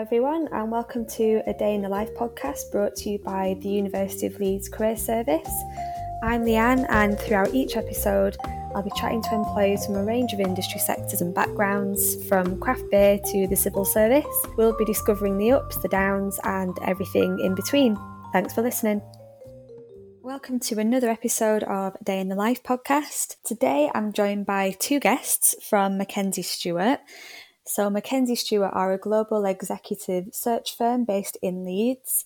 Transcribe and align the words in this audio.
everyone, 0.00 0.48
and 0.52 0.72
welcome 0.72 1.04
to 1.04 1.42
a 1.46 1.52
Day 1.52 1.74
in 1.74 1.82
the 1.82 1.88
Life 1.88 2.08
podcast 2.14 2.72
brought 2.72 2.96
to 2.96 3.10
you 3.10 3.18
by 3.18 3.54
the 3.60 3.68
University 3.68 4.24
of 4.24 4.40
Leeds 4.40 4.66
Career 4.66 4.96
Service. 4.96 5.50
I'm 6.22 6.42
Leanne, 6.42 6.86
and 6.88 7.20
throughout 7.20 7.52
each 7.52 7.76
episode, 7.76 8.34
I'll 8.74 8.82
be 8.82 8.90
chatting 8.96 9.20
to 9.24 9.34
employees 9.34 9.84
from 9.84 9.96
a 9.96 10.04
range 10.04 10.32
of 10.32 10.40
industry 10.40 10.80
sectors 10.80 11.20
and 11.20 11.34
backgrounds, 11.34 12.26
from 12.28 12.58
craft 12.60 12.84
beer 12.90 13.20
to 13.26 13.46
the 13.46 13.56
civil 13.56 13.84
service. 13.84 14.24
We'll 14.56 14.74
be 14.78 14.86
discovering 14.86 15.36
the 15.36 15.52
ups, 15.52 15.76
the 15.82 15.88
downs, 15.88 16.40
and 16.44 16.74
everything 16.86 17.38
in 17.38 17.54
between. 17.54 17.98
Thanks 18.32 18.54
for 18.54 18.62
listening. 18.62 19.02
Welcome 20.22 20.60
to 20.60 20.78
another 20.78 21.10
episode 21.10 21.62
of 21.64 21.94
Day 22.02 22.20
in 22.20 22.28
the 22.28 22.36
Life 22.36 22.62
podcast. 22.62 23.36
Today 23.44 23.90
I'm 23.94 24.14
joined 24.14 24.46
by 24.46 24.70
two 24.78 24.98
guests 24.98 25.54
from 25.62 25.98
Mackenzie 25.98 26.40
Stuart. 26.40 27.00
So, 27.70 27.88
Mackenzie 27.88 28.34
Stuart 28.34 28.72
are 28.72 28.92
a 28.92 28.98
global 28.98 29.44
executive 29.44 30.30
search 30.32 30.76
firm 30.76 31.04
based 31.04 31.38
in 31.40 31.64
Leeds. 31.64 32.24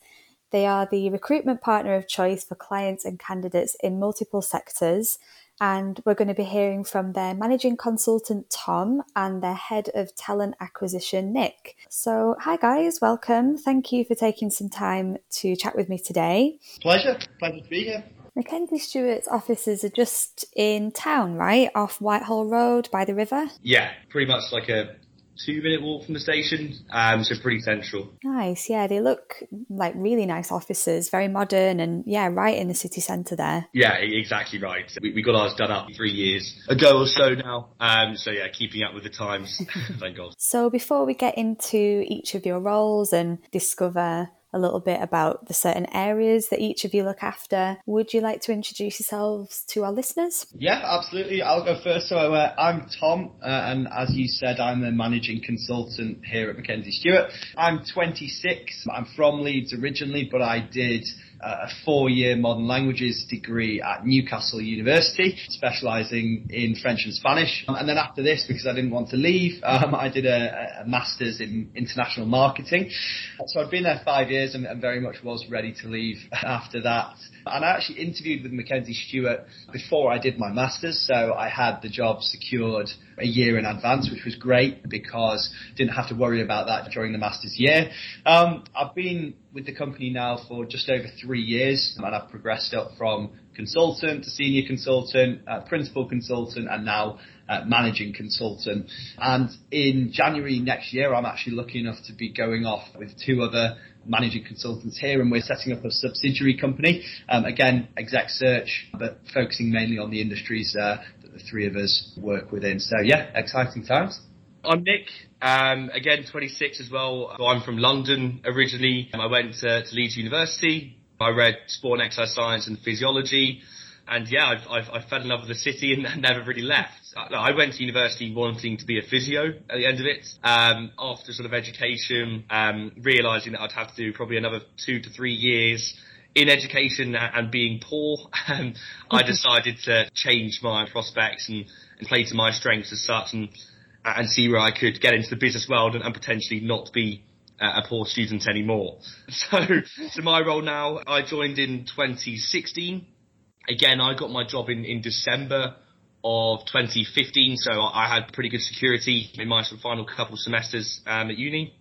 They 0.53 0.65
are 0.65 0.89
the 0.91 1.11
recruitment 1.11 1.61
partner 1.61 1.95
of 1.97 2.09
choice 2.09 2.43
for 2.45 2.55
clients 2.55 3.05
and 3.05 3.19
candidates 3.19 3.77
in 3.83 4.01
multiple 4.01 4.41
sectors. 4.41 5.19
And 5.61 6.01
we're 6.07 6.15
going 6.15 6.29
to 6.29 6.35
be 6.35 6.45
hearing 6.45 6.83
from 6.83 7.13
their 7.13 7.35
managing 7.35 7.77
consultant, 7.77 8.49
Tom, 8.49 9.03
and 9.15 9.43
their 9.43 9.53
head 9.53 9.91
of 9.95 10.17
talent 10.17 10.55
acquisition, 10.61 11.35
Nick. 11.35 11.77
So, 11.91 12.37
hi 12.41 12.57
guys, 12.57 13.01
welcome. 13.03 13.59
Thank 13.59 13.93
you 13.93 14.07
for 14.07 14.15
taking 14.15 14.49
some 14.49 14.71
time 14.71 15.19
to 15.33 15.57
chat 15.57 15.77
with 15.77 15.91
me 15.91 15.99
today. 15.99 16.59
Pleasure. 16.81 17.19
Pleasure 17.39 17.61
to 17.61 17.69
be 17.69 17.85
here. 17.85 18.03
Mackenzie 18.35 18.79
Stuart's 18.79 19.29
offices 19.29 19.85
are 19.85 19.91
just 19.91 20.47
in 20.57 20.91
town, 20.91 21.35
right? 21.35 21.69
Off 21.75 22.01
Whitehall 22.01 22.47
Road 22.47 22.89
by 22.91 23.05
the 23.05 23.15
river? 23.15 23.51
Yeah, 23.63 23.93
pretty 24.09 24.27
much 24.27 24.51
like 24.51 24.71
a 24.71 24.97
two 25.39 25.63
minute 25.63 25.83
walk 25.83 26.05
from 26.05 26.15
the 26.15 26.21
station, 26.21 26.75
um, 26.91 27.25
so 27.25 27.35
pretty 27.41 27.61
central. 27.61 28.11
Nice, 28.23 28.69
yeah. 28.69 28.87
They 28.87 29.01
look 29.01 29.43
like 29.69 29.95
really 29.97 30.27
nice 30.27 30.51
offices, 30.51 31.11
very 31.11 31.29
modern, 31.29 31.81
and 31.81 32.05
yeah, 32.07 32.29
right 32.31 32.57
in 32.57 32.69
the 32.69 32.75
city 32.75 33.01
centre 33.01 33.37
there. 33.37 33.67
Yeah, 33.73 33.95
exactly 33.95 34.59
right. 34.59 34.91
We, 35.01 35.13
we 35.13 35.23
got 35.23 35.35
ours 35.35 35.55
done 35.55 35.71
up 35.71 35.89
three 35.97 36.13
years 36.13 36.55
ago 36.69 37.01
or 37.01 37.07
so 37.07 37.35
now. 37.35 37.71
Um, 37.81 38.17
so 38.17 38.31
yeah, 38.31 38.49
keeping 38.49 38.83
up 38.83 38.95
with 38.95 39.05
the 39.05 39.11
times, 39.11 39.61
thank 39.99 40.17
God. 40.17 40.35
So 40.39 40.71
before 40.71 41.05
we 41.05 41.15
get 41.15 41.37
into 41.37 42.05
each 42.07 42.35
of 42.35 42.47
your 42.47 42.61
roles 42.61 43.13
and 43.13 43.39
discover 43.51 44.31
a 44.55 44.59
little 44.59 44.81
bit 44.81 45.03
about 45.03 45.47
the 45.49 45.55
certain 45.55 45.87
areas 45.93 46.49
that 46.49 46.61
each 46.61 46.85
of 46.85 46.95
you 46.95 47.03
look 47.03 47.23
after. 47.23 47.77
Would 47.87 48.15
you 48.15 48.21
like 48.21 48.41
to 48.43 48.53
introduce 48.53 49.01
yourselves 49.01 49.65
to 49.69 49.85
our 49.85 49.93
listeners? 49.93 50.47
Yeah, 50.57 50.81
absolutely. 50.85 51.43
I'll 51.43 51.65
go 51.65 51.79
first. 51.83 52.09
So 52.09 52.17
uh, 52.17 52.55
I'm 52.57 52.89
Tom, 53.01 53.33
uh, 53.43 53.47
and 53.47 53.89
as 53.89 54.15
you 54.15 54.29
said, 54.29 54.61
I'm 54.61 54.81
the 54.81 54.93
managing 54.93 55.43
consultant 55.45 56.25
here 56.25 56.49
at 56.49 56.57
Mackenzie 56.57 56.93
Stuart. 56.93 57.31
I'm 57.57 57.81
26. 57.93 58.87
I'm 58.95 59.07
from 59.17 59.43
Leeds 59.43 59.75
originally, 59.75 60.29
but 60.31 60.41
I 60.41 60.61
did 60.61 61.05
a 61.45 61.69
four-year 61.85 62.37
modern 62.37 62.67
languages 62.67 63.27
degree 63.29 63.83
at 63.83 64.05
Newcastle 64.05 64.61
University, 64.61 65.37
specialising 65.49 66.49
in 66.51 66.75
French 66.75 67.01
and 67.05 67.15
Spanish. 67.15 67.65
And 67.69 67.89
then 67.89 67.99
after 67.99 68.23
this, 68.23 68.45
because 68.47 68.67
I 68.67 68.75
didn't 68.75 68.91
want 68.91 69.11
to 69.11 69.17
leave, 69.17 69.63
um, 69.63 69.95
I 69.95 70.09
did 70.09 70.27
a, 70.27 70.83
a, 70.83 70.87
master's 70.87 71.41
in 71.41 71.71
international 71.75 72.27
marketing. 72.27 72.91
So 73.47 73.61
I'd 73.61 73.71
been 73.71 73.85
there 73.85 74.01
five 74.05 74.31
years 74.31 74.55
and, 74.55 74.65
and 74.67 74.81
very 74.81 75.01
much 75.01 75.17
was 75.23 75.45
ready 75.51 75.75
to 75.83 75.89
leave 75.89 76.17
after 76.33 76.83
that. 76.83 77.15
And 77.47 77.65
I 77.65 77.73
actually 77.73 78.01
interviewed 78.01 78.43
with 78.43 78.53
Mackenzie 78.53 78.95
Stuart 78.95 79.41
before 79.73 80.13
I 80.13 80.19
did 80.19 80.39
my 80.39 80.51
master's, 80.51 81.05
so 81.07 81.35
I 81.35 81.49
had 81.49 81.81
the 81.83 81.89
job 81.89 82.23
secured 82.23 82.89
a 83.19 83.27
year 83.27 83.59
in 83.59 83.67
advance, 83.67 84.11
which 84.11 84.25
was 84.25 84.35
great 84.35 84.89
because 84.89 85.53
didn't 85.77 85.93
have 85.93 86.09
to 86.09 86.15
worry 86.15 86.43
about 86.43 86.67
that 86.69 86.91
during 86.91 87.13
the 87.13 87.19
master's 87.19 87.55
year. 87.57 87.91
Um, 88.25 88.65
I've 88.75 88.95
been 88.95 89.35
with 89.53 89.67
the 89.67 89.75
company 89.75 90.11
now 90.11 90.39
for 90.49 90.65
just 90.65 90.89
over 90.89 91.07
three 91.21 91.43
years, 91.43 91.95
and 91.97 92.07
I've 92.07 92.31
progressed 92.31 92.75
up 92.75 92.93
from 92.97 93.31
consultant 93.55 94.25
to 94.25 94.31
senior 94.31 94.67
consultant, 94.67 95.43
uh, 95.47 95.61
principal 95.61 96.09
consultant, 96.09 96.69
and 96.69 96.85
now 96.85 97.19
uh, 97.49 97.63
managing 97.67 98.13
consultant. 98.15 98.91
And 99.19 99.51
in 99.71 100.11
January 100.13 100.59
next 100.59 100.93
year, 100.93 101.15
I'm 101.15 101.27
actually 101.27 101.57
lucky 101.57 101.81
enough 101.81 101.99
to 102.07 102.13
be 102.15 102.33
going 102.33 102.65
off 102.65 102.89
with 102.99 103.11
two 103.25 103.43
other 103.43 103.77
managing 104.07 104.45
consultants 104.45 104.99
here, 104.99 105.21
and 105.21 105.31
we're 105.31 105.41
setting 105.41 105.73
up 105.73 105.85
a 105.85 105.91
subsidiary 105.91 106.57
company. 106.59 107.05
Um, 107.29 107.45
again, 107.45 107.89
exec 107.97 108.31
search, 108.31 108.89
but 108.99 109.19
focusing 109.33 109.71
mainly 109.71 109.99
on 109.99 110.11
the 110.11 110.21
industries 110.21 110.77
uh, 110.79 110.99
that 111.23 111.33
the 111.33 111.39
three 111.39 111.67
of 111.67 111.77
us 111.77 112.17
work 112.21 112.53
within. 112.53 112.81
So 112.81 112.97
yeah, 113.03 113.31
exciting 113.35 113.85
times. 113.85 114.21
I'm 114.65 114.83
Nick. 114.83 115.09
Um, 115.43 115.91
again, 115.93 116.25
26 116.31 116.81
as 116.81 116.91
well. 116.91 117.37
I'm 117.39 117.63
from 117.63 117.77
London 117.77 118.41
originally. 118.47 119.11
I 119.13 119.27
went 119.27 119.55
to, 119.57 119.85
to 119.85 119.95
Leeds 119.95 120.17
University. 120.17 120.97
I 121.21 121.31
read 121.31 121.59
sport 121.67 122.01
and 122.01 122.07
exercise 122.07 122.35
science 122.35 122.67
and 122.67 122.79
physiology 122.79 123.63
and 124.07 124.29
yeah, 124.29 124.47
I've, 124.47 124.69
I've, 124.71 124.91
I've 124.93 125.09
fell 125.09 125.21
in 125.21 125.29
love 125.29 125.41
with 125.41 125.49
the 125.49 125.55
city 125.55 125.95
and 125.95 126.07
never 126.21 126.43
really 126.43 126.63
left. 126.63 126.93
I 127.17 127.53
went 127.53 127.75
to 127.75 127.81
university 127.83 128.35
wanting 128.35 128.77
to 128.79 128.87
be 128.87 128.99
a 128.99 129.03
physio 129.03 129.49
at 129.71 129.77
the 129.77 129.87
end 129.87 130.01
of 130.01 130.07
it. 130.07 130.27
Um, 130.43 130.91
after 130.99 131.33
sort 131.33 131.47
of 131.47 131.55
education, 131.55 132.45
um, 132.51 132.93
realizing 133.03 133.53
that 133.53 133.61
I'd 133.61 133.73
have 133.73 133.95
to 133.95 133.97
do 133.97 134.13
probably 134.13 134.37
another 134.37 134.61
two 134.85 135.01
to 135.01 135.11
three 135.11 135.33
years 135.33 135.97
in 136.35 136.49
education 136.49 137.15
and 137.15 137.51
being 137.51 137.81
poor, 137.81 138.19
um, 138.49 138.75
I 139.11 139.23
decided 139.27 139.79
to 139.85 140.11
change 140.13 140.61
my 140.63 140.89
prospects 140.91 141.49
and, 141.49 141.65
and 141.99 142.09
play 142.09 142.25
to 142.25 142.35
my 142.35 142.51
strengths 142.51 142.93
as 142.93 143.01
such 143.01 143.33
and, 143.33 143.49
and 144.05 144.29
see 144.29 144.49
where 144.49 144.61
I 144.61 144.77
could 144.77 145.01
get 145.01 145.15
into 145.15 145.31
the 145.31 145.37
business 145.37 145.69
world 145.69 145.95
and, 145.95 146.05
and 146.05 146.13
potentially 146.13 146.61
not 146.61 146.93
be 146.93 147.25
a 147.61 147.83
poor 147.89 148.05
student 148.05 148.47
anymore. 148.49 148.99
So, 149.29 149.59
so 150.11 150.23
my 150.23 150.41
role 150.41 150.61
now, 150.61 151.01
I 151.07 151.23
joined 151.23 151.59
in 151.59 151.87
2016 151.87 153.07
again, 153.69 154.01
I 154.01 154.15
got 154.15 154.31
my 154.31 154.47
job 154.47 154.69
in, 154.69 154.85
in 154.85 155.01
December 155.01 155.77
of 156.23 156.61
2015, 156.67 157.57
so 157.59 157.73
I 157.73 158.09
had 158.09 158.33
pretty 158.33 158.49
good 158.49 158.63
security 158.63 159.31
in 159.35 159.49
my 159.49 159.63
sort 159.63 159.79
of 159.79 159.83
final 159.83 160.07
couple 160.07 160.35
of 160.35 160.41
semesters 160.41 161.01
um, 161.07 161.31
at 161.31 161.37
uni. 161.37 161.75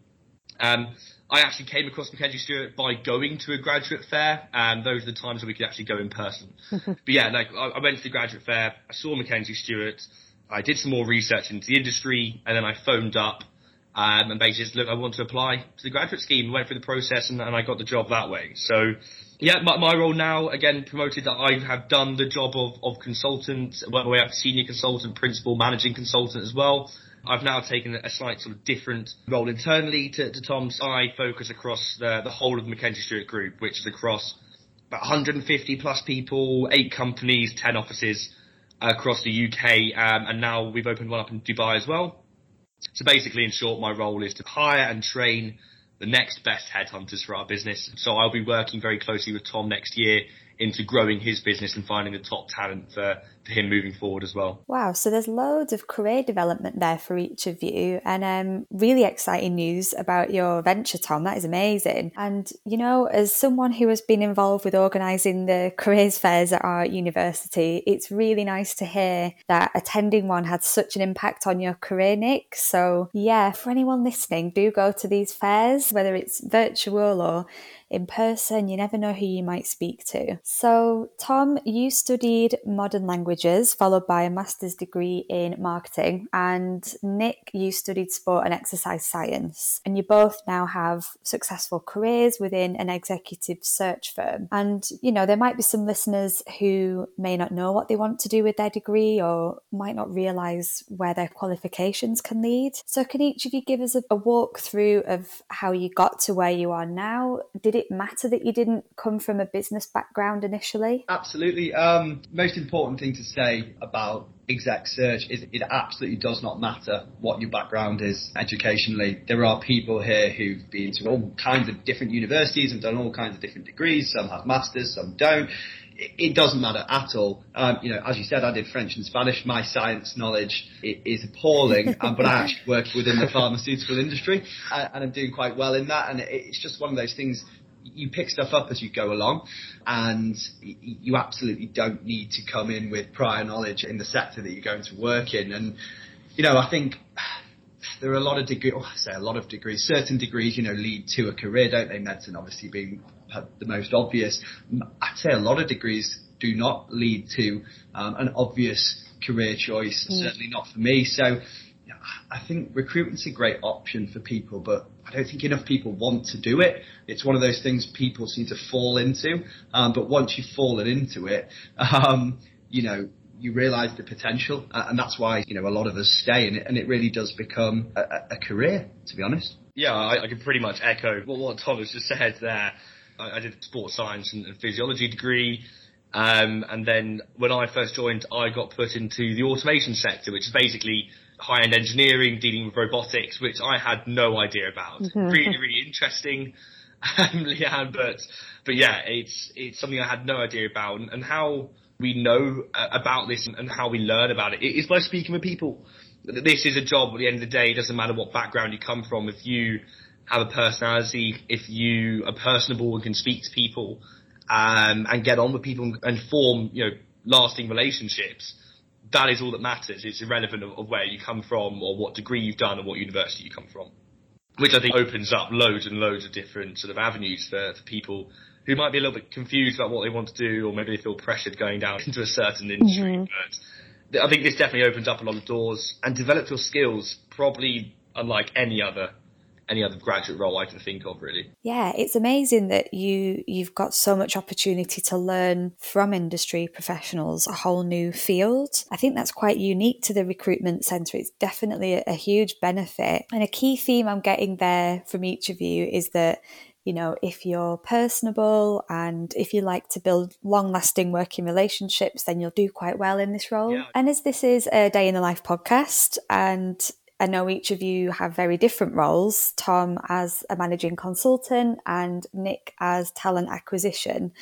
Um, 0.60 0.96
I 1.30 1.40
actually 1.40 1.66
came 1.66 1.88
across 1.88 2.12
Mackenzie 2.12 2.38
Stuart 2.38 2.76
by 2.76 2.94
going 2.94 3.40
to 3.46 3.54
a 3.54 3.58
graduate 3.58 4.02
fair, 4.10 4.48
and 4.54 4.86
those 4.86 5.04
are 5.04 5.08
the 5.08 5.14
times 5.14 5.42
that 5.42 5.48
we 5.48 5.54
could 5.54 5.66
actually 5.66 5.86
go 5.86 5.98
in 5.98 6.10
person. 6.10 6.54
but 6.72 6.98
yeah, 7.08 7.30
like 7.30 7.48
I, 7.58 7.70
I 7.70 7.82
went 7.82 7.98
to 7.98 8.04
the 8.04 8.10
graduate 8.10 8.44
fair, 8.44 8.74
I 8.90 8.94
saw 8.94 9.16
Mackenzie 9.16 9.54
Stuart, 9.54 10.02
I 10.50 10.62
did 10.62 10.78
some 10.78 10.92
more 10.92 11.08
research 11.08 11.50
into 11.50 11.68
the 11.68 11.78
industry, 11.78 12.42
and 12.46 12.56
then 12.56 12.66
I 12.66 12.76
phoned 12.86 13.16
up 13.16 13.44
um, 13.96 14.32
and 14.32 14.40
basically 14.40 14.66
said, 14.66 14.76
look, 14.76 14.88
I 14.88 14.94
want 14.96 15.16
to 15.16 15.24
apply 15.24 15.58
to 15.58 15.84
the 15.84 15.90
graduate 15.90 16.22
scheme. 16.22 16.52
Went 16.52 16.68
through 16.68 16.80
the 16.80 16.86
process, 16.86 17.30
and, 17.30 17.42
and 17.42 17.56
I 17.56 17.62
got 17.62 17.78
the 17.78 17.84
job 17.84 18.10
that 18.10 18.30
way. 18.30 18.52
So 18.56 18.94
yeah, 19.44 19.56
my, 19.62 19.76
my 19.76 19.94
role 19.94 20.14
now, 20.14 20.48
again, 20.48 20.86
promoted 20.88 21.26
that 21.26 21.34
I 21.34 21.60
have 21.68 21.90
done 21.90 22.16
the 22.16 22.30
job 22.30 22.54
of, 22.56 22.76
of 22.82 23.02
consultant, 23.04 23.76
way 23.92 24.20
up 24.20 24.30
to 24.30 24.34
senior 24.34 24.64
consultant, 24.64 25.16
principal, 25.16 25.58
managing 25.58 25.94
consultant 25.94 26.44
as 26.44 26.54
well. 26.56 26.90
I've 27.28 27.44
now 27.44 27.60
taken 27.60 27.94
a 27.94 28.10
slight 28.10 28.40
sort 28.40 28.56
of 28.56 28.64
different 28.64 29.10
role 29.28 29.50
internally 29.50 30.10
to, 30.14 30.32
to 30.32 30.42
Tom's. 30.42 30.80
I 30.82 31.08
focus 31.18 31.50
across 31.50 31.98
the, 32.00 32.22
the 32.24 32.30
whole 32.30 32.58
of 32.58 32.64
the 32.64 32.70
Mackenzie 32.70 33.02
Stuart 33.02 33.28
Group, 33.28 33.60
which 33.60 33.80
is 33.80 33.86
across 33.86 34.34
about 34.88 35.02
150 35.02 35.76
plus 35.82 36.02
people, 36.04 36.70
eight 36.72 36.94
companies, 36.96 37.54
10 37.58 37.76
offices 37.76 38.34
across 38.80 39.24
the 39.24 39.48
UK, 39.48 39.98
um, 39.98 40.26
and 40.28 40.40
now 40.40 40.70
we've 40.70 40.88
opened 40.88 41.10
one 41.10 41.20
up 41.20 41.32
in 41.32 41.42
Dubai 41.42 41.76
as 41.76 41.86
well. 41.86 42.24
So 42.94 43.04
basically, 43.04 43.44
in 43.44 43.52
short, 43.52 43.82
my 43.82 43.92
role 43.92 44.24
is 44.24 44.36
to 44.36 44.44
hire 44.44 44.84
and 44.84 45.04
train 45.04 45.58
the 46.04 46.10
next 46.10 46.44
best 46.44 46.66
headhunters 46.68 47.24
for 47.24 47.34
our 47.34 47.46
business. 47.46 47.90
So 47.96 48.18
I'll 48.18 48.30
be 48.30 48.44
working 48.44 48.82
very 48.82 49.00
closely 49.00 49.32
with 49.32 49.44
Tom 49.50 49.70
next 49.70 49.98
year 49.98 50.24
into 50.60 50.84
growing 50.84 51.20
his 51.20 51.40
business 51.40 51.76
and 51.76 51.86
finding 51.86 52.14
the 52.14 52.20
top 52.20 52.48
talent 52.50 52.92
for, 52.92 53.18
for 53.46 53.52
him 53.52 53.70
moving 53.70 53.94
forward 53.94 54.24
as 54.24 54.34
well. 54.36 54.64
Wow, 54.68 54.94
so 54.94 55.10
there's 55.10 55.28
loads 55.28 55.74
of 55.74 55.88
career 55.88 56.24
development 56.24 56.80
there 56.80 56.98
for 56.98 57.18
each 57.18 57.48
of 57.48 57.62
you, 57.64 58.02
and 58.06 58.24
um, 58.24 58.68
really 58.72 59.04
exciting 59.04 59.56
news 59.56 59.94
about 59.98 60.34
your 60.34 60.62
venture, 60.62 60.98
Tom. 60.98 61.24
That 61.24 61.38
is 61.38 61.46
amazing. 61.46 62.12
And 62.16 62.52
you 62.66 62.78
know, 62.78 63.06
as 63.06 63.34
someone 63.34 63.74
who 63.74 63.88
has 63.88 64.02
been 64.02 64.22
involved 64.22 64.66
with 64.66 64.76
organising 64.76 65.46
the 65.46 65.74
careers 65.78 66.18
fairs 66.18 66.54
at 66.54 66.64
our 66.64 66.86
university, 66.86 67.84
it's 67.88 68.12
really 68.12 68.44
nice 68.44 68.76
to 68.76 68.86
hear 68.86 69.34
that 69.48 69.72
attending 69.76 70.28
one 70.28 70.46
had 70.46 70.64
such 70.64 70.96
an 70.96 71.02
impact 71.02 71.48
on 71.48 71.60
your 71.60 71.74
career, 71.76 72.16
Nick. 72.16 72.56
So 72.56 73.10
yeah, 73.14 73.52
for 73.52 73.70
anyone 73.70 74.04
listening, 74.04 74.52
do 74.52 74.72
go 74.72 74.92
to 74.92 75.08
these 75.08 75.34
fairs, 75.34 75.92
whether 75.92 76.16
it's 76.16 76.44
virtual 76.46 77.22
or 77.22 77.46
in 77.94 78.08
person. 78.08 78.68
You 78.68 78.78
never 78.78 78.98
know 78.98 79.14
who 79.14 79.26
you 79.26 79.44
might 79.44 79.68
speak 79.68 80.06
to. 80.06 80.38
So, 80.44 81.12
Tom, 81.18 81.60
you 81.66 81.92
studied 81.92 82.58
modern 82.66 83.08
languages, 83.08 83.74
followed 83.74 84.08
by 84.08 84.24
a 84.24 84.30
master's 84.30 84.76
degree 84.76 85.26
in 85.30 85.56
marketing. 85.62 86.28
And 86.34 86.84
Nick, 87.02 87.52
you 87.54 87.72
studied 87.72 88.12
sport 88.12 88.46
and 88.46 88.54
exercise 88.54 89.06
science, 89.06 89.82
and 89.86 89.98
you 89.98 90.04
both 90.04 90.42
now 90.48 90.66
have 90.66 91.08
successful 91.24 91.80
careers 91.80 92.38
within 92.40 92.76
an 92.76 92.90
executive 92.90 93.60
search 93.62 94.14
firm. 94.14 94.48
And, 94.52 94.88
you 95.02 95.12
know, 95.12 95.26
there 95.26 95.38
might 95.38 95.58
be 95.58 95.64
some 95.64 95.86
listeners 95.86 96.42
who 96.60 97.08
may 97.18 97.38
not 97.38 97.52
know 97.52 97.72
what 97.72 97.88
they 97.88 97.96
want 97.96 98.20
to 98.20 98.30
do 98.30 98.44
with 98.44 98.58
their 98.58 98.70
degree 98.70 99.22
or 99.22 99.60
might 99.72 99.96
not 99.96 100.14
realize 100.14 100.84
where 100.88 101.14
their 101.14 101.28
qualifications 101.28 102.22
can 102.22 102.42
lead. 102.42 102.74
So, 102.86 103.04
can 103.04 103.22
each 103.22 103.46
of 103.46 103.54
you 103.54 103.62
give 103.62 103.82
us 103.82 103.96
a, 103.96 104.04
a 104.10 104.18
walkthrough 104.18 105.04
of 105.04 105.42
how 105.50 105.72
you 105.72 105.90
got 105.90 106.20
to 106.22 106.34
where 106.34 106.52
you 106.52 106.72
are 106.72 106.86
now? 106.86 107.40
Did 107.62 107.76
it 107.76 107.83
matter 107.92 108.30
that 108.30 108.46
you 108.46 108.54
didn't 108.54 108.86
come 108.96 109.20
from 109.20 109.40
a 109.40 109.46
business 109.46 109.86
background 109.86 110.44
initially? 110.44 111.06
Absolutely. 111.10 111.74
Um, 111.74 112.22
most 112.32 112.58
important 112.58 113.00
thing 113.00 113.14
to 113.14 113.24
say 113.24 113.74
about 113.82 114.28
exec 114.50 114.88
search 114.88 115.22
is 115.30 115.44
it 115.52 115.62
absolutely 115.70 116.18
does 116.18 116.44
not 116.44 116.60
matter 116.60 117.06
what 117.22 117.40
your 117.40 117.50
background 117.50 118.02
is 118.02 118.32
educationally. 118.36 119.22
There 119.28 119.46
are 119.46 119.62
people 119.62 120.02
here 120.02 120.32
who've 120.32 120.70
been 120.70 120.92
to 120.94 121.10
all 121.10 121.32
kinds 121.42 121.70
of 121.70 121.86
different 121.86 122.12
universities 122.12 122.72
and 122.72 122.82
done 122.82 122.98
all 122.98 123.14
kinds 123.14 123.36
of 123.36 123.42
different 123.42 123.66
degrees. 123.66 124.14
Some 124.16 124.30
have 124.30 124.46
masters, 124.46 124.96
some 124.96 125.16
don't. 125.18 125.50
It 125.96 126.36
doesn't 126.36 126.60
matter 126.60 126.84
at 126.90 127.10
all. 127.16 127.44
Um, 127.54 127.78
you 127.84 127.92
know, 127.92 128.02
as 128.06 128.18
you 128.18 128.24
said, 128.24 128.44
I 128.44 128.52
did 128.52 128.66
French 128.68 128.96
and 128.96 129.06
Spanish. 129.06 129.46
My 129.46 129.64
science 129.64 130.16
knowledge 130.18 130.68
is 130.82 131.24
appalling, 131.24 131.96
but 132.02 132.26
I 132.26 132.44
actually 132.44 132.68
work 132.68 132.86
within 132.96 133.20
the 133.20 133.30
pharmaceutical 133.32 134.00
industry, 134.00 134.44
and, 134.72 134.90
and 134.94 135.04
I'm 135.04 135.12
doing 135.12 135.32
quite 135.32 135.56
well 135.56 135.76
in 135.76 135.88
that. 135.88 136.10
And 136.10 136.20
it's 136.20 136.62
just 136.62 136.82
one 136.82 136.90
of 136.90 136.96
those 136.96 137.14
things 137.14 137.46
you 137.84 138.10
pick 138.10 138.30
stuff 138.30 138.54
up 138.54 138.72
as 138.72 138.82
you 138.82 138.90
go 138.92 139.12
along, 139.12 139.48
and 139.86 140.36
you 140.62 141.16
absolutely 141.16 141.68
don't 141.68 142.04
need 142.06 142.32
to 142.32 142.42
come 142.52 142.72
in 142.72 142.90
with 142.90 143.14
prior 143.14 143.44
knowledge 143.44 143.84
in 143.84 143.98
the 143.98 144.06
sector 144.06 144.42
that 144.42 144.50
you're 144.52 144.64
going 144.64 144.84
to 144.84 145.00
work 145.00 145.34
in. 145.34 145.52
And 145.52 145.76
you 146.36 146.44
know, 146.44 146.58
I 146.58 146.70
think 146.70 146.96
there 148.02 148.12
are 148.12 148.16
a 148.16 148.20
lot 148.20 148.40
of 148.40 148.48
degrees. 148.48 148.74
Oh, 148.76 148.82
I 148.82 148.96
say 148.96 149.12
a 149.14 149.20
lot 149.20 149.38
of 149.38 149.50
degrees. 149.50 149.84
Certain 149.84 150.18
degrees, 150.18 150.58
you 150.58 150.64
know, 150.64 150.74
lead 150.74 151.08
to 151.16 151.30
a 151.30 151.34
career, 151.34 151.70
don't 151.70 151.90
they? 151.90 152.00
Medicine, 152.00 152.36
obviously, 152.36 152.70
being 152.70 153.04
the 153.60 153.66
most 153.66 153.94
obvious. 153.94 154.44
I'd 155.02 155.18
say 155.18 155.32
a 155.32 155.40
lot 155.40 155.62
of 155.62 155.68
degrees 155.68 156.20
do 156.40 156.56
not 156.56 156.92
lead 156.92 157.28
to 157.36 157.62
um, 157.96 158.16
an 158.16 158.34
obvious 158.36 159.04
career 159.26 159.56
choice. 159.58 160.08
Mm. 160.10 160.24
Certainly 160.24 160.48
not 160.50 160.68
for 160.74 160.80
me. 160.80 161.06
So. 161.06 161.40
I 162.32 162.42
think 162.48 162.72
recruitment's 162.74 163.28
a 163.28 163.32
great 163.32 163.58
option 163.62 164.08
for 164.12 164.20
people, 164.20 164.60
but 164.60 164.88
I 165.06 165.12
don't 165.12 165.26
think 165.26 165.44
enough 165.44 165.66
people 165.66 165.92
want 165.92 166.28
to 166.28 166.40
do 166.40 166.62
it. 166.62 166.82
It's 167.08 167.26
one 167.26 167.36
of 167.36 167.42
those 167.42 167.62
things 167.62 167.86
people 167.94 168.28
seem 168.28 168.48
to 168.48 168.56
fall 168.72 168.98
into. 168.98 169.44
Um, 169.74 169.94
but 169.94 170.10
once 170.10 170.36
you've 170.38 170.56
fallen 170.56 170.88
into 170.88 171.28
it, 171.28 171.50
um, 171.78 172.40
you 172.70 172.84
know, 172.84 173.10
you 173.40 173.54
realise 173.54 173.92
the 173.98 174.04
potential, 174.04 174.66
uh, 174.72 174.86
and 174.88 174.98
that's 174.98 175.20
why 175.20 175.44
you 175.48 175.56
know 175.60 175.68
a 175.68 175.72
lot 175.72 175.88
of 175.88 175.98
us 175.98 176.08
stay 176.24 176.48
in 176.48 176.56
it, 176.56 176.66
and 176.66 176.78
it 176.78 176.88
really 176.88 177.10
does 177.10 177.34
become 177.34 177.92
a, 177.96 178.36
a 178.36 178.38
career. 178.38 178.90
To 179.08 179.16
be 179.16 179.24
honest. 179.24 179.56
Yeah, 179.76 179.94
I, 179.94 180.24
I, 180.24 180.28
can 180.28 180.40
pretty 180.40 180.60
much 180.60 180.78
echo 180.82 181.22
what, 181.26 181.40
what 181.40 181.60
has 181.80 181.92
just 181.92 182.08
said 182.08 182.36
there. 182.40 182.72
I, 183.20 183.38
I 183.38 183.40
did 183.40 183.62
sports 183.64 183.96
science 183.96 184.32
and, 184.34 184.46
and 184.46 184.58
physiology 184.58 185.10
degree. 185.10 185.64
Um, 186.14 186.64
and 186.70 186.86
then 186.86 187.22
when 187.38 187.52
I 187.52 187.66
first 187.74 187.96
joined, 187.96 188.26
I 188.32 188.50
got 188.50 188.70
put 188.76 188.92
into 188.96 189.36
the 189.36 189.44
automation 189.44 189.96
sector, 189.96 190.32
which 190.32 190.44
is 190.44 190.54
basically 190.54 191.10
high-end 191.44 191.74
engineering, 191.74 192.40
dealing 192.40 192.66
with 192.66 192.76
robotics, 192.78 193.42
which 193.42 193.58
I 193.62 193.78
had 193.78 194.08
no 194.08 194.38
idea 194.38 194.70
about. 194.72 195.02
Mm-hmm. 195.02 195.28
Really, 195.34 195.58
really 195.58 195.84
interesting, 195.86 196.54
um, 197.18 197.46
Leanne, 197.46 197.92
but 197.92 198.22
but 198.66 198.76
yeah, 198.76 199.02
it's 199.06 199.52
it's 199.56 199.80
something 199.80 200.00
I 200.00 200.08
had 200.08 200.26
no 200.26 200.38
idea 200.38 200.68
about, 200.70 201.02
and, 201.02 201.10
and 201.10 201.24
how 201.24 201.70
we 202.00 202.14
know 202.22 202.64
uh, 202.74 202.88
about 202.92 203.28
this 203.28 203.48
and 203.48 203.70
how 203.70 203.90
we 203.90 204.00
learn 204.00 204.32
about 204.32 204.54
it 204.54 204.66
is 204.66 204.88
by 204.88 205.00
speaking 205.00 205.34
with 205.34 205.42
people. 205.42 205.86
This 206.24 206.66
is 206.66 206.78
a 206.78 206.86
job. 206.86 207.14
At 207.14 207.18
the 207.18 207.28
end 207.28 207.36
of 207.36 207.42
the 207.42 207.54
day, 207.60 207.72
it 207.72 207.76
doesn't 207.76 207.96
matter 207.96 208.14
what 208.14 208.32
background 208.32 208.72
you 208.72 208.80
come 208.80 209.04
from. 209.04 209.28
If 209.28 209.46
you 209.46 209.82
have 210.26 210.48
a 210.48 210.50
personality, 210.50 211.36
if 211.50 211.70
you 211.70 212.24
are 212.26 212.34
personable 212.34 212.96
and 212.96 213.04
can 213.04 213.14
speak 213.14 213.44
to 213.44 213.50
people, 213.54 214.00
um, 214.50 215.06
and 215.10 215.24
get 215.24 215.40
on 215.40 215.52
with 215.54 215.64
people 215.64 215.94
and 216.02 216.20
form, 216.30 216.70
you 216.74 216.86
know, 216.86 216.92
lasting 217.26 217.70
relationships, 217.70 218.56
that 219.14 219.30
is 219.30 219.42
all 219.42 219.52
that 219.52 219.62
matters. 219.62 220.04
It's 220.06 220.22
irrelevant 220.22 220.64
of, 220.64 220.72
of, 220.78 220.90
where 220.90 221.04
you 221.04 221.20
come 221.20 221.42
from 221.42 221.82
or 221.82 221.98
what 221.98 222.16
degree 222.16 222.42
you've 222.42 222.58
done 222.58 222.80
or 222.80 222.84
what 222.84 223.00
university 223.00 223.44
you 223.44 223.52
come 223.52 223.68
from. 223.72 223.92
Which 224.60 224.74
I 224.74 224.82
think 224.82 224.96
opens 224.96 225.34
up 225.34 225.50
loads 225.52 225.88
and 225.88 225.98
loads 225.98 226.26
of 226.26 226.32
different 226.32 226.78
sort 226.78 226.92
of 226.92 226.98
avenues 226.98 227.48
for, 227.50 227.74
for 227.74 227.84
people 227.84 228.30
who 228.66 228.76
might 228.76 228.92
be 228.92 229.00
a 229.00 229.02
little 229.02 229.16
bit 229.16 229.32
confused 229.32 229.80
about 229.80 229.92
what 229.92 230.04
they 230.04 230.10
want 230.10 230.30
to 230.30 230.36
do 230.36 230.68
or 230.68 230.74
maybe 230.74 230.96
they 230.96 231.02
feel 231.02 231.16
pressured 231.16 231.58
going 231.58 231.80
down 231.80 232.02
into 232.06 232.22
a 232.22 232.26
certain 232.26 232.70
industry. 232.70 233.18
Mm-hmm. 233.18 233.24
But 234.12 234.22
I 234.22 234.30
think 234.30 234.44
this 234.44 234.56
definitely 234.56 234.90
opens 234.92 235.08
up 235.08 235.22
a 235.22 235.24
lot 235.24 235.36
of 235.36 235.46
doors 235.46 235.96
and 236.04 236.16
develops 236.16 236.50
your 236.50 236.60
skills 236.60 237.18
probably 237.32 237.96
unlike 238.16 238.52
any 238.56 238.82
other 238.82 239.10
any 239.74 239.84
other 239.84 239.98
graduate 239.98 240.40
role 240.40 240.58
I 240.58 240.66
can 240.66 240.80
think 240.80 241.06
of 241.06 241.22
really. 241.22 241.52
Yeah, 241.64 241.92
it's 241.98 242.16
amazing 242.16 242.68
that 242.68 242.94
you 242.94 243.44
you've 243.48 243.74
got 243.74 243.94
so 243.94 244.16
much 244.16 244.38
opportunity 244.38 245.02
to 245.02 245.18
learn 245.18 245.74
from 245.80 246.14
industry 246.14 246.68
professionals, 246.72 247.48
a 247.48 247.54
whole 247.54 247.84
new 247.84 248.12
field. 248.12 248.86
I 248.92 248.98
think 248.98 249.16
that's 249.16 249.32
quite 249.32 249.58
unique 249.58 250.04
to 250.04 250.14
the 250.14 250.26
recruitment 250.26 250.86
centre. 250.86 251.18
It's 251.18 251.32
definitely 251.32 251.96
a, 251.96 252.04
a 252.06 252.14
huge 252.14 252.60
benefit. 252.62 253.26
And 253.34 253.42
a 253.42 253.48
key 253.48 253.76
theme 253.76 254.08
I'm 254.08 254.22
getting 254.22 254.58
there 254.58 255.04
from 255.08 255.26
each 255.26 255.50
of 255.50 255.60
you 255.60 255.86
is 255.86 256.10
that 256.10 256.42
you 256.86 256.92
know, 256.92 257.16
if 257.22 257.46
you're 257.46 257.78
personable 257.78 258.84
and 258.90 259.34
if 259.38 259.54
you 259.54 259.62
like 259.62 259.88
to 259.90 260.02
build 260.02 260.36
long 260.44 260.70
lasting 260.72 261.14
working 261.14 261.46
relationships, 261.46 262.24
then 262.24 262.42
you'll 262.42 262.52
do 262.52 262.70
quite 262.70 263.00
well 263.00 263.20
in 263.20 263.32
this 263.32 263.54
role. 263.54 263.74
Yeah. 263.74 263.86
And 263.96 264.10
as 264.10 264.24
this 264.24 264.44
is 264.44 264.68
a 264.68 264.90
day 264.90 265.08
in 265.08 265.14
the 265.14 265.22
life 265.22 265.44
podcast, 265.44 266.18
and 266.30 266.86
I 267.24 267.26
know 267.26 267.50
each 267.50 267.72
of 267.72 267.82
you 267.82 268.12
have 268.12 268.36
very 268.36 268.58
different 268.58 268.96
roles 268.96 269.54
Tom 269.56 269.98
as 270.10 270.44
a 270.50 270.58
managing 270.58 270.98
consultant 270.98 271.80
and 271.86 272.28
Nick 272.34 272.74
as 272.82 273.12
talent 273.12 273.48
acquisition. 273.50 274.34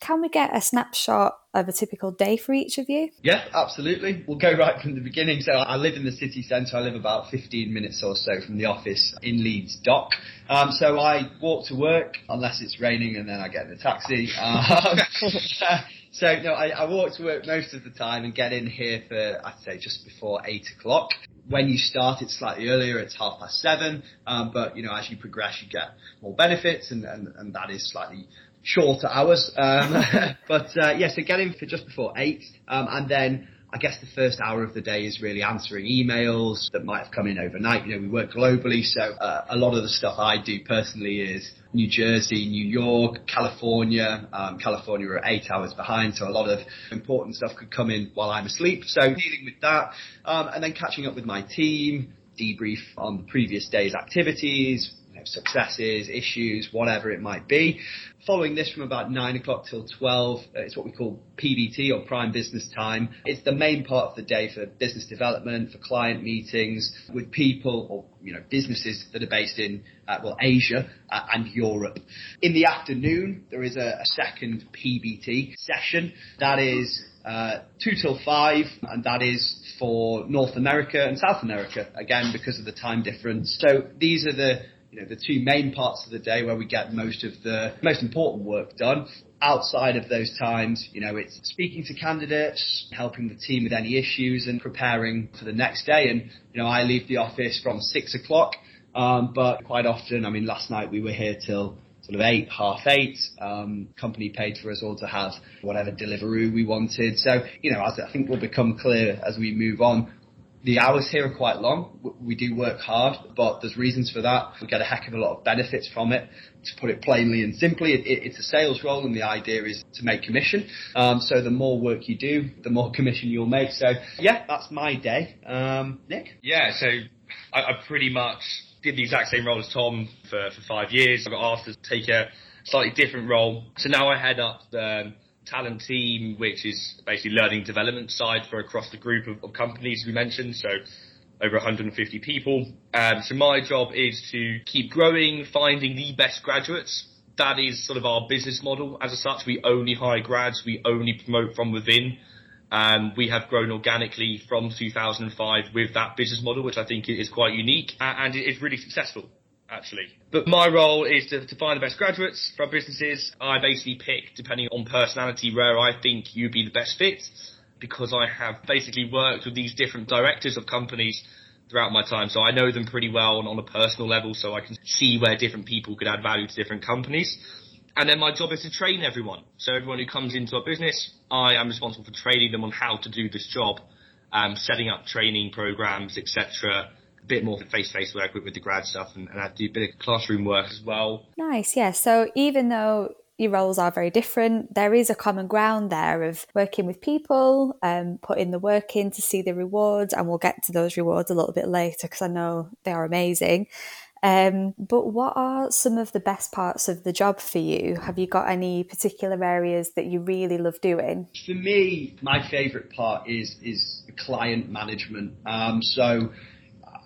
Can 0.00 0.20
we 0.20 0.28
get 0.28 0.54
a 0.54 0.60
snapshot 0.60 1.38
of 1.54 1.66
a 1.68 1.72
typical 1.72 2.10
day 2.10 2.36
for 2.36 2.52
each 2.52 2.76
of 2.76 2.90
you? 2.90 3.08
Yeah, 3.22 3.44
absolutely. 3.54 4.22
We'll 4.28 4.36
go 4.36 4.52
right 4.52 4.78
from 4.82 4.96
the 4.96 5.00
beginning. 5.00 5.40
So 5.40 5.52
I 5.52 5.76
live 5.76 5.94
in 5.94 6.04
the 6.04 6.12
city 6.12 6.42
centre. 6.42 6.76
I 6.76 6.80
live 6.80 6.94
about 6.94 7.30
15 7.30 7.72
minutes 7.72 8.02
or 8.04 8.14
so 8.14 8.32
from 8.44 8.58
the 8.58 8.66
office 8.66 9.14
in 9.22 9.42
Leeds 9.42 9.78
Dock. 9.82 10.10
Um, 10.50 10.72
so 10.72 10.98
I 10.98 11.30
walk 11.40 11.68
to 11.68 11.74
work 11.74 12.18
unless 12.28 12.60
it's 12.60 12.78
raining 12.78 13.16
and 13.16 13.26
then 13.26 13.40
I 13.40 13.48
get 13.48 13.64
in 13.64 13.72
a 13.72 13.78
taxi. 13.78 14.28
Um, 14.38 14.98
so 16.12 16.26
no, 16.42 16.52
I, 16.52 16.68
I 16.68 16.90
walk 16.90 17.16
to 17.16 17.24
work 17.24 17.46
most 17.46 17.74
of 17.74 17.84
the 17.84 17.90
time 17.90 18.24
and 18.24 18.34
get 18.34 18.52
in 18.52 18.66
here 18.66 19.02
for 19.08 19.46
I'd 19.46 19.60
say 19.64 19.78
just 19.78 20.04
before 20.04 20.40
eight 20.44 20.66
o'clock 20.78 21.10
when 21.50 21.68
you 21.68 21.76
start, 21.76 22.22
it's 22.22 22.38
slightly 22.38 22.68
earlier. 22.68 22.98
It's 22.98 23.16
half 23.16 23.40
past 23.40 23.60
seven. 23.60 24.02
Um, 24.26 24.52
but 24.54 24.76
you 24.76 24.82
know, 24.82 24.94
as 24.94 25.10
you 25.10 25.16
progress, 25.16 25.58
you 25.62 25.68
get 25.68 25.90
more 26.22 26.34
benefits, 26.34 26.90
and 26.90 27.04
and, 27.04 27.28
and 27.36 27.54
that 27.54 27.70
is 27.70 27.90
slightly 27.90 28.26
shorter 28.62 29.08
hours. 29.08 29.50
Um, 29.56 30.02
but 30.48 30.68
uh, 30.76 30.92
yeah, 30.96 31.08
so 31.08 31.22
get 31.26 31.40
in 31.40 31.52
for 31.54 31.66
just 31.66 31.86
before 31.86 32.14
eight, 32.16 32.44
um, 32.68 32.86
and 32.88 33.08
then 33.08 33.48
I 33.72 33.78
guess 33.78 33.98
the 34.00 34.08
first 34.16 34.40
hour 34.40 34.64
of 34.64 34.74
the 34.74 34.80
day 34.80 35.04
is 35.04 35.22
really 35.22 35.44
answering 35.44 35.86
emails 35.86 36.68
that 36.72 36.84
might 36.84 37.04
have 37.04 37.12
come 37.12 37.28
in 37.28 37.38
overnight. 37.38 37.86
You 37.86 37.94
know, 37.94 38.02
we 38.02 38.08
work 38.08 38.32
globally, 38.32 38.82
so 38.82 39.00
uh, 39.00 39.46
a 39.48 39.56
lot 39.56 39.76
of 39.76 39.84
the 39.84 39.88
stuff 39.88 40.18
I 40.18 40.42
do 40.42 40.58
personally 40.66 41.20
is 41.20 41.48
New 41.72 41.88
Jersey, 41.88 42.48
New 42.48 42.64
York, 42.64 43.28
California. 43.28 44.28
Um, 44.32 44.58
California 44.58 45.06
are 45.10 45.20
eight 45.24 45.44
hours 45.52 45.72
behind, 45.72 46.16
so 46.16 46.26
a 46.26 46.30
lot 46.30 46.48
of 46.48 46.58
important 46.90 47.36
stuff 47.36 47.52
could 47.56 47.70
come 47.70 47.90
in 47.90 48.10
while 48.14 48.30
I'm 48.30 48.46
asleep. 48.46 48.82
So 48.86 49.02
dealing 49.02 49.44
with 49.44 49.60
that, 49.62 49.92
um, 50.24 50.48
and 50.48 50.64
then 50.64 50.72
catching 50.72 51.06
up 51.06 51.14
with 51.14 51.24
my 51.24 51.42
team, 51.42 52.14
debrief 52.40 52.80
on 52.96 53.18
the 53.18 53.22
previous 53.30 53.68
day's 53.68 53.94
activities, 53.94 54.92
know, 55.20 55.24
successes, 55.24 56.08
issues, 56.08 56.68
whatever 56.72 57.10
it 57.10 57.20
might 57.20 57.46
be. 57.48 57.80
Following 58.26 58.54
this 58.54 58.70
from 58.70 58.82
about 58.82 59.10
9 59.10 59.36
o'clock 59.36 59.64
till 59.70 59.86
12, 59.98 60.40
uh, 60.40 60.60
it's 60.60 60.76
what 60.76 60.84
we 60.84 60.92
call 60.92 61.18
PBT 61.42 61.90
or 61.90 62.04
prime 62.06 62.32
business 62.32 62.70
time. 62.74 63.08
It's 63.24 63.42
the 63.44 63.54
main 63.54 63.84
part 63.84 64.10
of 64.10 64.16
the 64.16 64.22
day 64.22 64.52
for 64.52 64.66
business 64.66 65.06
development, 65.06 65.72
for 65.72 65.78
client 65.78 66.22
meetings 66.22 66.92
with 67.14 67.30
people 67.30 67.86
or, 67.88 68.04
you 68.22 68.34
know, 68.34 68.42
businesses 68.50 69.06
that 69.12 69.22
are 69.22 69.26
based 69.26 69.58
in, 69.58 69.82
uh, 70.06 70.18
well, 70.22 70.36
Asia 70.40 70.90
uh, 71.10 71.26
and 71.32 71.46
Europe. 71.48 71.98
In 72.42 72.52
the 72.52 72.66
afternoon, 72.66 73.44
there 73.50 73.62
is 73.62 73.76
a, 73.76 74.00
a 74.00 74.04
second 74.04 74.66
PBT 74.72 75.54
session. 75.56 76.12
That 76.40 76.58
is 76.58 77.02
uh, 77.24 77.60
2 77.82 77.92
till 78.00 78.18
5, 78.24 78.64
and 78.82 79.04
that 79.04 79.22
is 79.22 79.74
for 79.78 80.26
North 80.28 80.56
America 80.56 81.02
and 81.02 81.18
South 81.18 81.42
America, 81.42 81.88
again, 81.94 82.32
because 82.32 82.58
of 82.58 82.64
the 82.64 82.72
time 82.72 83.02
difference. 83.02 83.58
So 83.60 83.88
these 83.98 84.26
are 84.26 84.32
the 84.32 84.62
you 84.90 85.00
know, 85.00 85.06
the 85.08 85.16
two 85.16 85.40
main 85.40 85.72
parts 85.72 86.04
of 86.04 86.12
the 86.12 86.18
day 86.18 86.42
where 86.42 86.56
we 86.56 86.66
get 86.66 86.92
most 86.92 87.22
of 87.22 87.32
the 87.44 87.74
most 87.82 88.02
important 88.02 88.44
work 88.44 88.76
done. 88.76 89.06
Outside 89.40 89.96
of 89.96 90.08
those 90.08 90.36
times, 90.38 90.88
you 90.92 91.00
know, 91.00 91.16
it's 91.16 91.38
speaking 91.44 91.84
to 91.84 91.94
candidates, 91.94 92.88
helping 92.92 93.28
the 93.28 93.36
team 93.36 93.64
with 93.64 93.72
any 93.72 93.96
issues 93.96 94.46
and 94.46 94.60
preparing 94.60 95.28
for 95.38 95.44
the 95.44 95.52
next 95.52 95.86
day. 95.86 96.10
And, 96.10 96.30
you 96.52 96.60
know, 96.60 96.66
I 96.66 96.82
leave 96.82 97.08
the 97.08 97.18
office 97.18 97.60
from 97.62 97.80
six 97.80 98.14
o'clock. 98.14 98.54
Um, 98.94 99.32
but 99.32 99.64
quite 99.64 99.86
often, 99.86 100.26
I 100.26 100.30
mean, 100.30 100.44
last 100.44 100.70
night 100.70 100.90
we 100.90 101.00
were 101.00 101.12
here 101.12 101.36
till 101.46 101.78
sort 102.02 102.16
of 102.16 102.20
eight, 102.22 102.48
half 102.50 102.80
eight. 102.86 103.16
Um, 103.40 103.88
company 103.98 104.30
paid 104.30 104.58
for 104.58 104.70
us 104.72 104.82
all 104.82 104.96
to 104.96 105.06
have 105.06 105.32
whatever 105.62 105.92
delivery 105.92 106.50
we 106.50 106.64
wanted. 106.64 107.18
So, 107.18 107.44
you 107.62 107.72
know, 107.72 107.82
as 107.84 108.00
I 108.00 108.12
think 108.12 108.28
will 108.28 108.40
become 108.40 108.78
clear 108.78 109.20
as 109.24 109.38
we 109.38 109.52
move 109.54 109.80
on, 109.80 110.12
the 110.62 110.78
hours 110.78 111.08
here 111.10 111.26
are 111.26 111.34
quite 111.34 111.58
long. 111.60 112.14
We 112.20 112.34
do 112.34 112.54
work 112.54 112.80
hard, 112.80 113.16
but 113.34 113.60
there's 113.60 113.76
reasons 113.76 114.10
for 114.10 114.20
that. 114.22 114.52
We 114.60 114.66
get 114.66 114.80
a 114.80 114.84
heck 114.84 115.08
of 115.08 115.14
a 115.14 115.18
lot 115.18 115.38
of 115.38 115.44
benefits 115.44 115.88
from 115.92 116.12
it. 116.12 116.28
To 116.62 116.80
put 116.80 116.90
it 116.90 117.00
plainly 117.00 117.42
and 117.42 117.56
simply, 117.56 117.94
it, 117.94 118.00
it, 118.00 118.26
it's 118.26 118.38
a 118.38 118.42
sales 118.42 118.84
role, 118.84 119.06
and 119.06 119.16
the 119.16 119.22
idea 119.22 119.64
is 119.64 119.82
to 119.94 120.04
make 120.04 120.22
commission. 120.22 120.68
Um, 120.94 121.20
so 121.20 121.42
the 121.42 121.50
more 121.50 121.80
work 121.80 122.06
you 122.08 122.18
do, 122.18 122.50
the 122.62 122.68
more 122.68 122.92
commission 122.94 123.30
you'll 123.30 123.46
make. 123.46 123.70
So 123.70 123.92
yeah, 124.18 124.44
that's 124.46 124.70
my 124.70 124.96
day. 124.96 125.36
Um, 125.46 126.00
Nick? 126.08 126.26
Yeah, 126.42 126.72
so 126.78 126.86
I, 127.54 127.60
I 127.60 127.72
pretty 127.88 128.10
much 128.10 128.40
did 128.82 128.96
the 128.96 129.02
exact 129.02 129.28
same 129.28 129.46
role 129.46 129.60
as 129.60 129.70
Tom 129.72 130.08
for, 130.28 130.50
for 130.54 130.60
five 130.68 130.90
years. 130.90 131.24
I 131.26 131.30
got 131.30 131.54
asked 131.54 131.64
to 131.64 131.76
take 131.88 132.08
a 132.08 132.28
slightly 132.64 132.92
different 132.92 133.28
role. 133.28 133.64
So 133.78 133.88
now 133.88 134.08
I 134.08 134.18
head 134.18 134.38
up 134.38 134.60
the 134.70 135.14
talent 135.50 135.82
team, 135.82 136.36
which 136.38 136.64
is 136.64 137.00
basically 137.06 137.32
learning 137.32 137.64
development 137.64 138.10
side 138.10 138.42
for 138.48 138.60
across 138.60 138.90
the 138.90 138.96
group 138.96 139.26
of, 139.26 139.42
of 139.42 139.52
companies 139.52 140.04
we 140.06 140.12
mentioned. 140.12 140.56
So 140.56 140.68
over 141.42 141.56
150 141.56 142.18
people. 142.20 142.72
Um, 142.94 143.22
so 143.22 143.34
my 143.34 143.60
job 143.66 143.92
is 143.94 144.28
to 144.32 144.60
keep 144.66 144.90
growing, 144.90 145.46
finding 145.52 145.96
the 145.96 146.14
best 146.16 146.42
graduates. 146.42 147.06
That 147.38 147.58
is 147.58 147.86
sort 147.86 147.96
of 147.96 148.04
our 148.04 148.26
business 148.28 148.60
model. 148.62 148.98
As 149.00 149.18
such, 149.20 149.46
we 149.46 149.60
only 149.64 149.94
hire 149.94 150.20
grads. 150.20 150.62
We 150.64 150.82
only 150.84 151.18
promote 151.24 151.54
from 151.54 151.72
within. 151.72 152.18
Um, 152.70 153.14
we 153.16 153.28
have 153.30 153.48
grown 153.48 153.72
organically 153.72 154.40
from 154.48 154.70
2005 154.78 155.74
with 155.74 155.94
that 155.94 156.16
business 156.16 156.40
model, 156.42 156.62
which 156.62 156.76
I 156.76 156.84
think 156.84 157.08
is 157.08 157.28
quite 157.28 157.54
unique 157.54 157.92
and 157.98 158.36
it's 158.36 158.62
really 158.62 158.76
successful 158.76 159.28
actually. 159.70 160.08
But 160.32 160.46
my 160.46 160.68
role 160.68 161.04
is 161.04 161.26
to, 161.28 161.46
to 161.46 161.56
find 161.56 161.76
the 161.76 161.86
best 161.86 161.98
graduates 161.98 162.52
for 162.56 162.64
our 162.64 162.70
businesses. 162.70 163.32
I 163.40 163.60
basically 163.60 163.96
pick, 163.96 164.34
depending 164.36 164.68
on 164.68 164.84
personality, 164.84 165.54
where 165.54 165.78
I 165.78 166.00
think 166.00 166.34
you'd 166.34 166.52
be 166.52 166.64
the 166.64 166.70
best 166.70 166.98
fit 166.98 167.22
because 167.78 168.12
I 168.12 168.26
have 168.28 168.56
basically 168.66 169.08
worked 169.10 169.46
with 169.46 169.54
these 169.54 169.74
different 169.74 170.08
directors 170.08 170.56
of 170.56 170.66
companies 170.66 171.22
throughout 171.70 171.92
my 171.92 172.02
time. 172.02 172.28
So 172.28 172.40
I 172.40 172.50
know 172.50 172.70
them 172.70 172.84
pretty 172.84 173.10
well 173.10 173.38
on, 173.38 173.46
on 173.46 173.58
a 173.58 173.62
personal 173.62 174.08
level 174.08 174.34
so 174.34 174.54
I 174.54 174.60
can 174.60 174.76
see 174.84 175.18
where 175.18 175.36
different 175.36 175.66
people 175.66 175.96
could 175.96 176.08
add 176.08 176.22
value 176.22 176.46
to 176.46 176.54
different 176.54 176.84
companies. 176.84 177.38
And 177.96 178.08
then 178.08 178.18
my 178.18 178.34
job 178.34 178.52
is 178.52 178.62
to 178.62 178.70
train 178.70 179.02
everyone. 179.02 179.44
So 179.56 179.74
everyone 179.74 179.98
who 179.98 180.06
comes 180.06 180.34
into 180.34 180.56
our 180.56 180.64
business, 180.64 181.10
I 181.30 181.54
am 181.54 181.68
responsible 181.68 182.04
for 182.04 182.12
training 182.12 182.52
them 182.52 182.64
on 182.64 182.70
how 182.70 182.98
to 182.98 183.10
do 183.10 183.28
this 183.28 183.48
job, 183.52 183.80
um, 184.32 184.56
setting 184.56 184.88
up 184.88 185.06
training 185.06 185.52
programs, 185.52 186.18
etc 186.18 186.90
a 187.22 187.26
bit 187.26 187.44
more 187.44 187.58
face-to-face 187.70 188.14
work 188.14 188.34
with, 188.34 188.44
with 188.44 188.54
the 188.54 188.60
grad 188.60 188.84
stuff 188.84 189.12
and, 189.14 189.28
and 189.28 189.40
I 189.40 189.48
do 189.48 189.66
a 189.66 189.68
bit 189.68 189.90
of 189.90 189.98
classroom 189.98 190.44
work 190.44 190.66
as 190.66 190.80
well. 190.84 191.26
Nice, 191.36 191.76
yeah. 191.76 191.92
So 191.92 192.30
even 192.34 192.68
though 192.68 193.14
your 193.40 193.52
roles 193.52 193.78
are 193.78 193.90
very 193.90 194.10
different. 194.10 194.74
There 194.74 194.92
is 194.92 195.08
a 195.08 195.14
common 195.14 195.46
ground 195.46 195.90
there 195.90 196.24
of 196.24 196.46
working 196.54 196.84
with 196.84 197.00
people, 197.00 197.74
um, 197.82 198.18
putting 198.22 198.50
the 198.50 198.58
work 198.58 198.94
in 198.94 199.10
to 199.12 199.22
see 199.22 199.40
the 199.40 199.54
rewards, 199.54 200.12
and 200.12 200.28
we'll 200.28 200.36
get 200.36 200.62
to 200.64 200.72
those 200.72 200.98
rewards 200.98 201.30
a 201.30 201.34
little 201.34 201.54
bit 201.54 201.66
later 201.66 202.02
because 202.02 202.20
I 202.20 202.26
know 202.26 202.68
they 202.84 202.92
are 202.92 203.06
amazing. 203.06 203.68
Um, 204.22 204.74
but 204.76 205.06
what 205.06 205.32
are 205.36 205.70
some 205.70 205.96
of 205.96 206.12
the 206.12 206.20
best 206.20 206.52
parts 206.52 206.86
of 206.90 207.02
the 207.02 207.14
job 207.14 207.40
for 207.40 207.58
you? 207.58 207.96
Have 207.96 208.18
you 208.18 208.26
got 208.26 208.50
any 208.50 208.84
particular 208.84 209.42
areas 209.42 209.92
that 209.92 210.04
you 210.04 210.20
really 210.20 210.58
love 210.58 210.78
doing? 210.82 211.26
For 211.46 211.54
me, 211.54 212.18
my 212.20 212.46
favourite 212.50 212.90
part 212.90 213.26
is 213.26 213.56
is 213.62 214.02
client 214.18 214.68
management. 214.68 215.36
Um, 215.46 215.82
so 215.82 216.32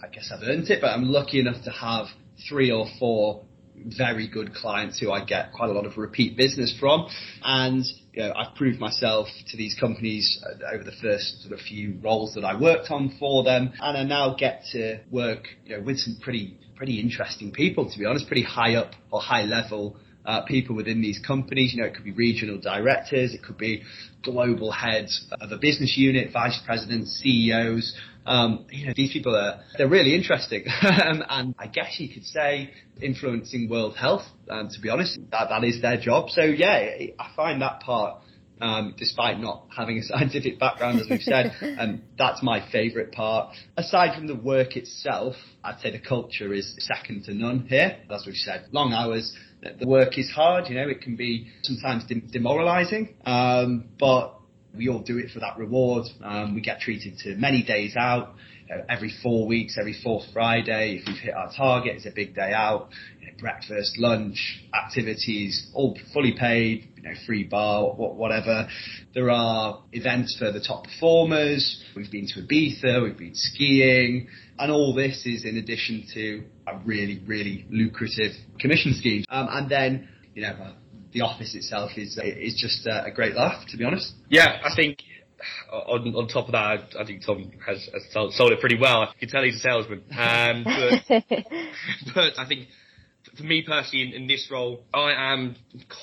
I 0.05 0.09
guess 0.09 0.31
I've 0.31 0.43
earned 0.43 0.69
it, 0.69 0.81
but 0.83 0.89
I'm 0.89 1.05
lucky 1.05 1.41
enough 1.41 1.65
to 1.65 1.71
have 1.71 2.07
three 2.49 2.71
or 2.71 2.87
four 2.99 3.43
very 3.77 4.29
good 4.29 4.55
clients 4.55 5.01
who 5.01 5.11
I 5.11 5.25
get 5.25 5.53
quite 5.53 5.71
a 5.71 5.73
lot 5.73 5.87
of 5.87 5.97
repeat 5.97 6.37
business 6.37 6.77
from. 6.79 7.09
And 7.43 7.85
you 8.13 8.23
know, 8.23 8.33
I've 8.37 8.55
proved 8.55 8.79
myself 8.79 9.29
to 9.49 9.57
these 9.57 9.75
companies 9.79 10.45
uh, 10.45 10.75
over 10.75 10.85
the 10.85 10.93
first 11.01 11.43
sort 11.43 11.55
of 11.55 11.61
few 11.61 11.99
roles 12.03 12.35
that 12.35 12.45
I 12.45 12.61
worked 12.61 12.91
on 12.91 13.17
for 13.19 13.45
them. 13.45 13.73
And 13.81 13.97
I 13.97 14.05
now 14.05 14.35
get 14.39 14.65
to 14.73 15.01
work, 15.11 15.49
you 15.65 15.77
know, 15.77 15.83
with 15.83 15.99
some 15.99 16.19
pretty, 16.21 16.59
pretty 16.77 17.01
interesting 17.01 17.51
people, 17.51 17.91
to 17.91 17.99
be 17.99 18.05
honest, 18.05 18.27
pretty 18.27 18.45
high 18.45 18.75
up 18.75 18.93
or 19.11 19.21
high 19.21 19.45
level 19.45 19.97
uh, 20.25 20.43
people 20.43 20.75
within 20.77 21.01
these 21.01 21.19
companies. 21.19 21.75
You 21.75 21.83
know, 21.83 21.87
it 21.87 21.95
could 21.95 22.05
be 22.05 22.13
regional 22.13 22.59
directors, 22.59 23.35
it 23.35 23.43
could 23.43 23.59
be 23.59 23.83
global 24.23 24.73
heads 24.73 25.27
of 25.41 25.53
a 25.53 25.59
business 25.59 25.95
unit, 25.97 26.33
vice 26.33 26.59
presidents, 26.65 27.21
CEOs. 27.23 27.97
Um, 28.27 28.65
you 28.71 28.87
know, 28.87 28.93
these 28.97 29.13
people 29.13 29.37
are 29.37 29.61
they're 29.77 29.89
really 29.89 30.15
interesting, 30.15 30.65
um, 30.83 31.23
and 31.29 31.55
I 31.59 31.67
guess 31.67 31.97
you 31.99 32.09
could 32.13 32.25
say 32.25 32.71
influencing 33.01 33.69
world 33.69 33.97
health. 33.97 34.23
Um, 34.49 34.71
to 34.71 34.81
be 34.81 34.89
honest, 34.89 35.19
that 35.31 35.51
that 35.51 35.63
is 35.65 35.83
their 35.83 35.99
job. 35.99 36.31
So 36.31 36.43
yeah, 36.43 36.89
I 37.19 37.31
find 37.37 37.61
that 37.63 37.81
part. 37.81 38.21
Um, 38.61 38.95
despite 38.97 39.41
not 39.41 39.67
having 39.77 39.99
a 39.99 40.03
scientific 40.05 40.61
background, 40.61 41.01
as 41.01 41.09
we've 41.11 41.21
said, 41.21 41.53
and 41.61 41.79
um, 41.81 42.03
that's 42.17 42.41
my 42.41 42.65
favourite 42.71 43.11
part. 43.11 43.53
Aside 43.77 44.17
from 44.17 44.29
the 44.29 44.37
work 44.37 44.77
itself, 44.77 45.35
I'd 45.65 45.81
say 45.81 45.91
the 45.91 45.99
culture 45.99 46.55
is 46.55 46.73
second 46.79 47.25
to 47.25 47.35
none 47.35 47.67
here. 47.69 47.99
As 48.09 48.25
we've 48.25 48.37
said, 48.37 48.67
long 48.71 48.93
hours, 48.93 49.37
the 49.79 49.87
work 49.87 50.19
is 50.19 50.31
hard. 50.31 50.69
You 50.69 50.77
know, 50.77 50.89
it 50.89 51.01
can 51.01 51.17
be 51.17 51.49
sometimes 51.63 52.05
demoralising, 52.33 53.15
um, 53.25 53.85
but 53.99 54.35
we 54.77 54.89
all 54.89 55.01
do 55.01 55.19
it 55.19 55.31
for 55.31 55.41
that 55.41 55.57
reward. 55.59 56.07
Um, 56.23 56.55
we 56.55 56.61
get 56.61 56.81
treated 56.81 57.19
to 57.19 57.37
many 57.37 57.63
days 57.63 57.97
out. 57.97 58.35
Every 58.89 59.13
four 59.23 59.47
weeks, 59.47 59.77
every 59.79 59.95
fourth 60.03 60.25
Friday, 60.33 61.01
if 61.01 61.07
we've 61.07 61.19
hit 61.19 61.35
our 61.35 61.53
target, 61.53 61.97
it's 61.97 62.07
a 62.07 62.11
big 62.11 62.35
day 62.35 62.53
out. 62.53 62.89
You 63.21 63.27
know, 63.27 63.33
breakfast, 63.39 63.99
lunch, 63.99 64.65
activities, 64.73 65.71
all 65.75 65.99
fully 66.13 66.35
paid. 66.39 66.89
You 66.97 67.03
know, 67.03 67.15
free 67.27 67.45
bar, 67.45 67.85
whatever. 67.95 68.67
There 69.15 69.31
are 69.31 69.83
events 69.93 70.37
for 70.39 70.51
the 70.51 70.61
top 70.61 70.85
performers. 70.85 71.85
We've 71.95 72.11
been 72.11 72.27
to 72.29 72.41
Ibiza, 72.41 73.03
we've 73.03 73.19
been 73.19 73.35
skiing, 73.35 74.29
and 74.59 74.73
all 74.73 74.95
this 74.95 75.27
is 75.27 75.45
in 75.45 75.59
addition 75.59 76.07
to 76.15 76.45
a 76.67 76.79
really, 76.79 77.23
really 77.27 77.67
lucrative 77.69 78.33
commission 78.59 78.95
scheme. 78.95 79.25
Um, 79.29 79.49
and 79.51 79.71
then, 79.71 80.09
you 80.35 80.43
know, 80.43 80.75
the 81.13 81.21
office 81.21 81.55
itself 81.55 81.93
is 81.97 82.19
is 82.23 82.55
just 82.57 82.87
a 82.87 83.11
great 83.15 83.35
laugh, 83.35 83.67
to 83.69 83.77
be 83.77 83.85
honest. 83.85 84.13
Yeah, 84.29 84.61
I 84.65 84.75
think 84.75 84.99
on 85.73 86.15
on 86.15 86.29
top 86.29 86.47
of 86.47 86.53
that, 86.53 86.95
I, 86.99 87.05
think 87.05 87.25
Tom 87.25 87.53
has, 87.67 87.89
has 87.93 88.03
sold, 88.11 88.33
sold, 88.35 88.53
it 88.53 88.61
pretty 88.61 88.79
well. 88.79 89.03
You 89.03 89.27
can 89.27 89.29
tell 89.29 89.43
he's 89.43 89.57
a 89.57 89.61
salesman. 89.61 90.05
Um, 90.17 90.65
but, 91.09 91.25
but 92.15 92.39
I 92.39 92.47
think 92.47 92.69
for 93.37 93.43
me 93.43 93.65
personally, 93.67 94.09
in, 94.09 94.23
in, 94.23 94.27
this 94.27 94.49
role, 94.51 94.85
I 94.93 95.33
am 95.33 95.57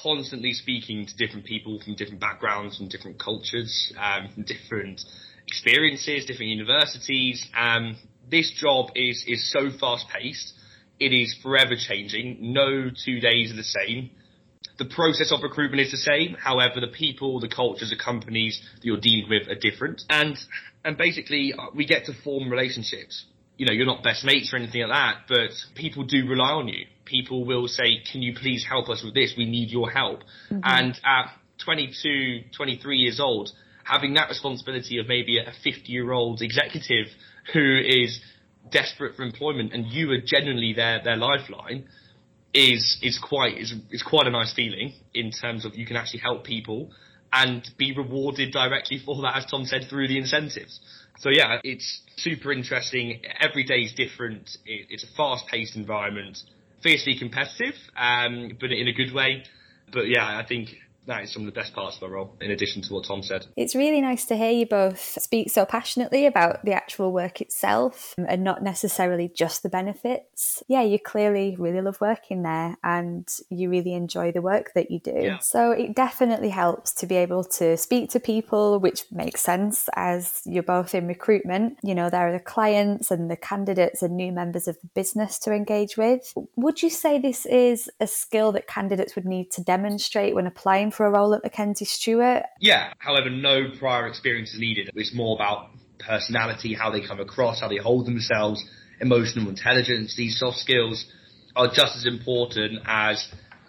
constantly 0.04 0.54
speaking 0.54 1.06
to 1.06 1.16
different 1.16 1.46
people 1.46 1.80
from 1.84 1.96
different 1.96 2.20
backgrounds, 2.20 2.78
from 2.78 2.88
different 2.88 3.20
cultures, 3.20 3.94
um, 3.98 4.30
from 4.34 4.44
different 4.44 5.02
experiences, 5.48 6.26
different 6.26 6.50
universities. 6.52 7.48
Um, 7.56 7.98
this 8.30 8.52
job 8.52 8.92
is 8.96 9.24
is 9.28 9.52
so 9.52 9.70
fast 9.78 10.08
paced. 10.10 10.54
It 11.00 11.14
is 11.14 11.36
forever 11.42 11.76
changing. 11.76 12.54
No 12.54 12.90
two 12.90 13.20
days 13.20 13.52
are 13.52 13.56
the 13.56 13.64
same. 13.64 14.12
The 14.78 14.86
process 14.86 15.32
of 15.32 15.44
recruitment 15.44 15.82
is 15.82 15.92
the 15.92 15.98
same. 15.98 16.36
However, 16.40 16.80
the 16.80 16.88
people, 16.88 17.40
the 17.40 17.48
cultures, 17.48 17.90
the 17.90 18.04
companies 18.04 18.62
that 18.76 18.86
you're 18.86 19.00
dealing 19.00 19.30
with 19.30 19.48
are 19.48 19.56
different. 19.56 20.04
And 20.10 20.38
and 20.84 20.98
basically, 20.98 21.54
uh, 21.54 21.68
we 21.76 21.86
get 21.86 22.06
to 22.06 22.14
form 22.24 22.50
relationships. 22.50 23.26
You 23.58 23.68
know, 23.68 23.74
you're 23.74 23.86
not 23.86 24.04
best 24.04 24.26
mates 24.26 24.52
or 24.54 24.58
anything 24.58 24.82
like 24.82 24.90
that, 24.90 25.16
but 25.28 25.52
people 25.76 26.04
do 26.04 26.28
rely 26.28 26.52
on 26.52 26.68
you. 26.68 26.86
People 27.06 27.46
will 27.46 27.68
say, 27.68 28.02
"Can 28.12 28.22
you 28.22 28.34
please 28.34 28.66
help 28.68 28.90
us 28.90 29.04
with 29.04 29.14
this? 29.14 29.34
We 29.38 29.46
need 29.46 29.70
your 29.70 29.92
help." 29.92 30.22
Mm-hmm. 30.50 30.60
And 30.64 31.00
at 31.06 31.32
22, 31.64 32.46
23 32.56 32.98
years 32.98 33.20
old, 33.20 33.52
having 33.84 34.16
that 34.16 34.30
responsibility 34.30 34.98
of 34.98 35.08
maybe 35.08 35.38
a 35.38 35.52
50 35.64 35.92
year 35.92 36.12
old 36.12 36.42
executive 36.42 37.08
who 37.54 37.80
is 37.86 38.20
desperate 38.70 39.16
for 39.16 39.24
employment 39.24 39.74
and 39.74 39.88
you 39.88 40.12
are 40.12 40.22
genuinely 40.24 40.74
their 40.74 41.02
their 41.04 41.18
lifeline 41.18 41.88
is 42.54 42.98
is 43.02 43.18
quite 43.18 43.58
is 43.58 43.74
is 43.92 44.04
quite 44.04 44.28
a 44.28 44.32
nice 44.32 44.54
feeling 44.54 44.94
in 45.14 45.32
terms 45.32 45.66
of 45.66 45.76
you 45.76 45.86
can 45.86 45.96
actually 45.96 46.20
help 46.20 46.44
people 46.44 46.92
and 47.34 47.70
be 47.78 47.96
rewarded 47.96 48.52
directly 48.52 49.00
for 49.04 49.22
that, 49.22 49.38
as 49.38 49.46
Tom 49.46 49.66
said, 49.66 49.86
through 49.90 50.08
the 50.08 50.18
incentives. 50.18 50.82
So 51.20 51.30
yeah, 51.30 51.60
it's 51.64 52.02
super 52.18 52.52
interesting. 52.52 53.22
Every 53.40 53.64
day 53.64 53.82
is 53.82 53.94
different. 53.94 54.58
It, 54.66 54.88
it's 54.90 55.04
a 55.04 55.16
fast-paced 55.16 55.76
environment, 55.76 56.40
fiercely 56.84 57.18
competitive, 57.18 57.76
um, 57.96 58.58
but 58.60 58.72
in 58.72 58.88
a 58.88 58.94
good 58.94 59.14
way. 59.14 59.44
But 59.94 60.10
yeah, 60.10 60.26
I 60.26 60.46
think 60.46 60.70
that 61.12 61.24
is 61.24 61.32
some 61.32 61.42
of 61.42 61.46
the 61.46 61.60
best 61.60 61.74
parts 61.74 61.98
of 61.98 62.04
my 62.04 62.08
role, 62.08 62.36
in 62.40 62.52
addition 62.52 62.82
to 62.84 62.94
what 62.94 63.04
Tom 63.06 63.22
said. 63.22 63.46
It's 63.58 63.76
really 63.76 64.00
nice 64.00 64.26
to 64.26 64.36
hear 64.38 64.52
you 64.52 64.66
both 64.66 65.00
speak 65.22 65.52
so 65.52 65.66
passionately 65.66 66.26
about 66.26 66.64
the 66.64 66.72
actual 66.72 67.12
work 67.12 67.42
itself 67.42 68.16
um, 68.18 68.26
and 68.30 68.44
not 68.44 68.64
necessarily 68.64 69.28
just 69.28 69.62
the 69.62 69.70
benefits. 69.70 70.64
Yeah, 70.68 70.84
you 70.84 71.00
clearly 71.00 71.56
really 71.60 71.82
love 71.82 72.00
working 72.00 72.44
there 72.44 72.78
and 72.84 73.28
you 73.50 73.70
really 73.70 73.94
enjoy 73.94 74.32
the 74.32 74.42
work 74.42 74.72
that 74.74 74.90
you 74.90 75.00
do. 75.00 75.20
Yeah. 75.22 75.40
So 75.40 75.72
it 75.72 75.96
definitely 75.96 76.50
helps 76.50 76.94
to 76.94 77.06
be 77.06 77.18
able 77.18 77.44
to 77.44 77.76
speak 77.76 78.10
to 78.12 78.20
people, 78.20 78.80
which 78.80 79.04
makes 79.12 79.42
sense 79.42 79.90
as 79.96 80.42
you're 80.46 80.64
both 80.64 80.96
in 80.96 81.08
recruitment. 81.08 81.78
You 81.84 81.94
know, 81.94 82.10
there 82.10 82.30
are 82.30 82.32
the 82.32 82.40
clients 82.40 83.12
and 83.12 83.30
the 83.30 83.36
candidates 83.36 84.02
and 84.02 84.16
new 84.16 84.32
members 84.32 84.68
of 84.68 84.80
the 84.80 84.88
business 84.96 85.38
to 85.40 85.52
engage 85.52 85.98
with. 85.98 86.34
Would 86.56 86.82
you 86.82 86.90
say 86.90 87.20
this 87.20 87.46
is 87.46 87.90
a 88.00 88.08
skill 88.08 88.54
that 88.54 88.68
candidates 88.68 89.16
would 89.16 89.26
need 89.26 89.52
to 89.52 89.62
demonstrate 89.62 90.36
when 90.36 90.48
applying 90.48 90.92
for 90.92 91.01
a 91.04 91.12
role 91.12 91.34
at 91.34 91.44
Mackenzie 91.44 91.86
Stuart? 91.86 92.44
Yeah, 92.60 92.94
however, 92.98 93.30
no 93.30 93.72
prior 93.78 94.08
experience 94.08 94.54
is 94.54 94.60
needed. 94.60 94.92
It's 94.96 95.14
more 95.14 95.36
about 95.36 95.70
personality, 96.00 96.74
how 96.74 96.92
they 96.92 97.06
come 97.06 97.20
across, 97.20 97.62
how 97.62 97.68
they 97.68 97.78
hold 97.78 98.06
themselves, 98.06 98.64
emotional 99.00 99.50
intelligence. 99.50 100.16
These 100.16 100.40
soft 100.40 100.58
skills 100.58 101.06
are 101.56 101.68
just 101.68 101.96
as 101.96 102.06
important 102.06 102.82
as 102.86 103.28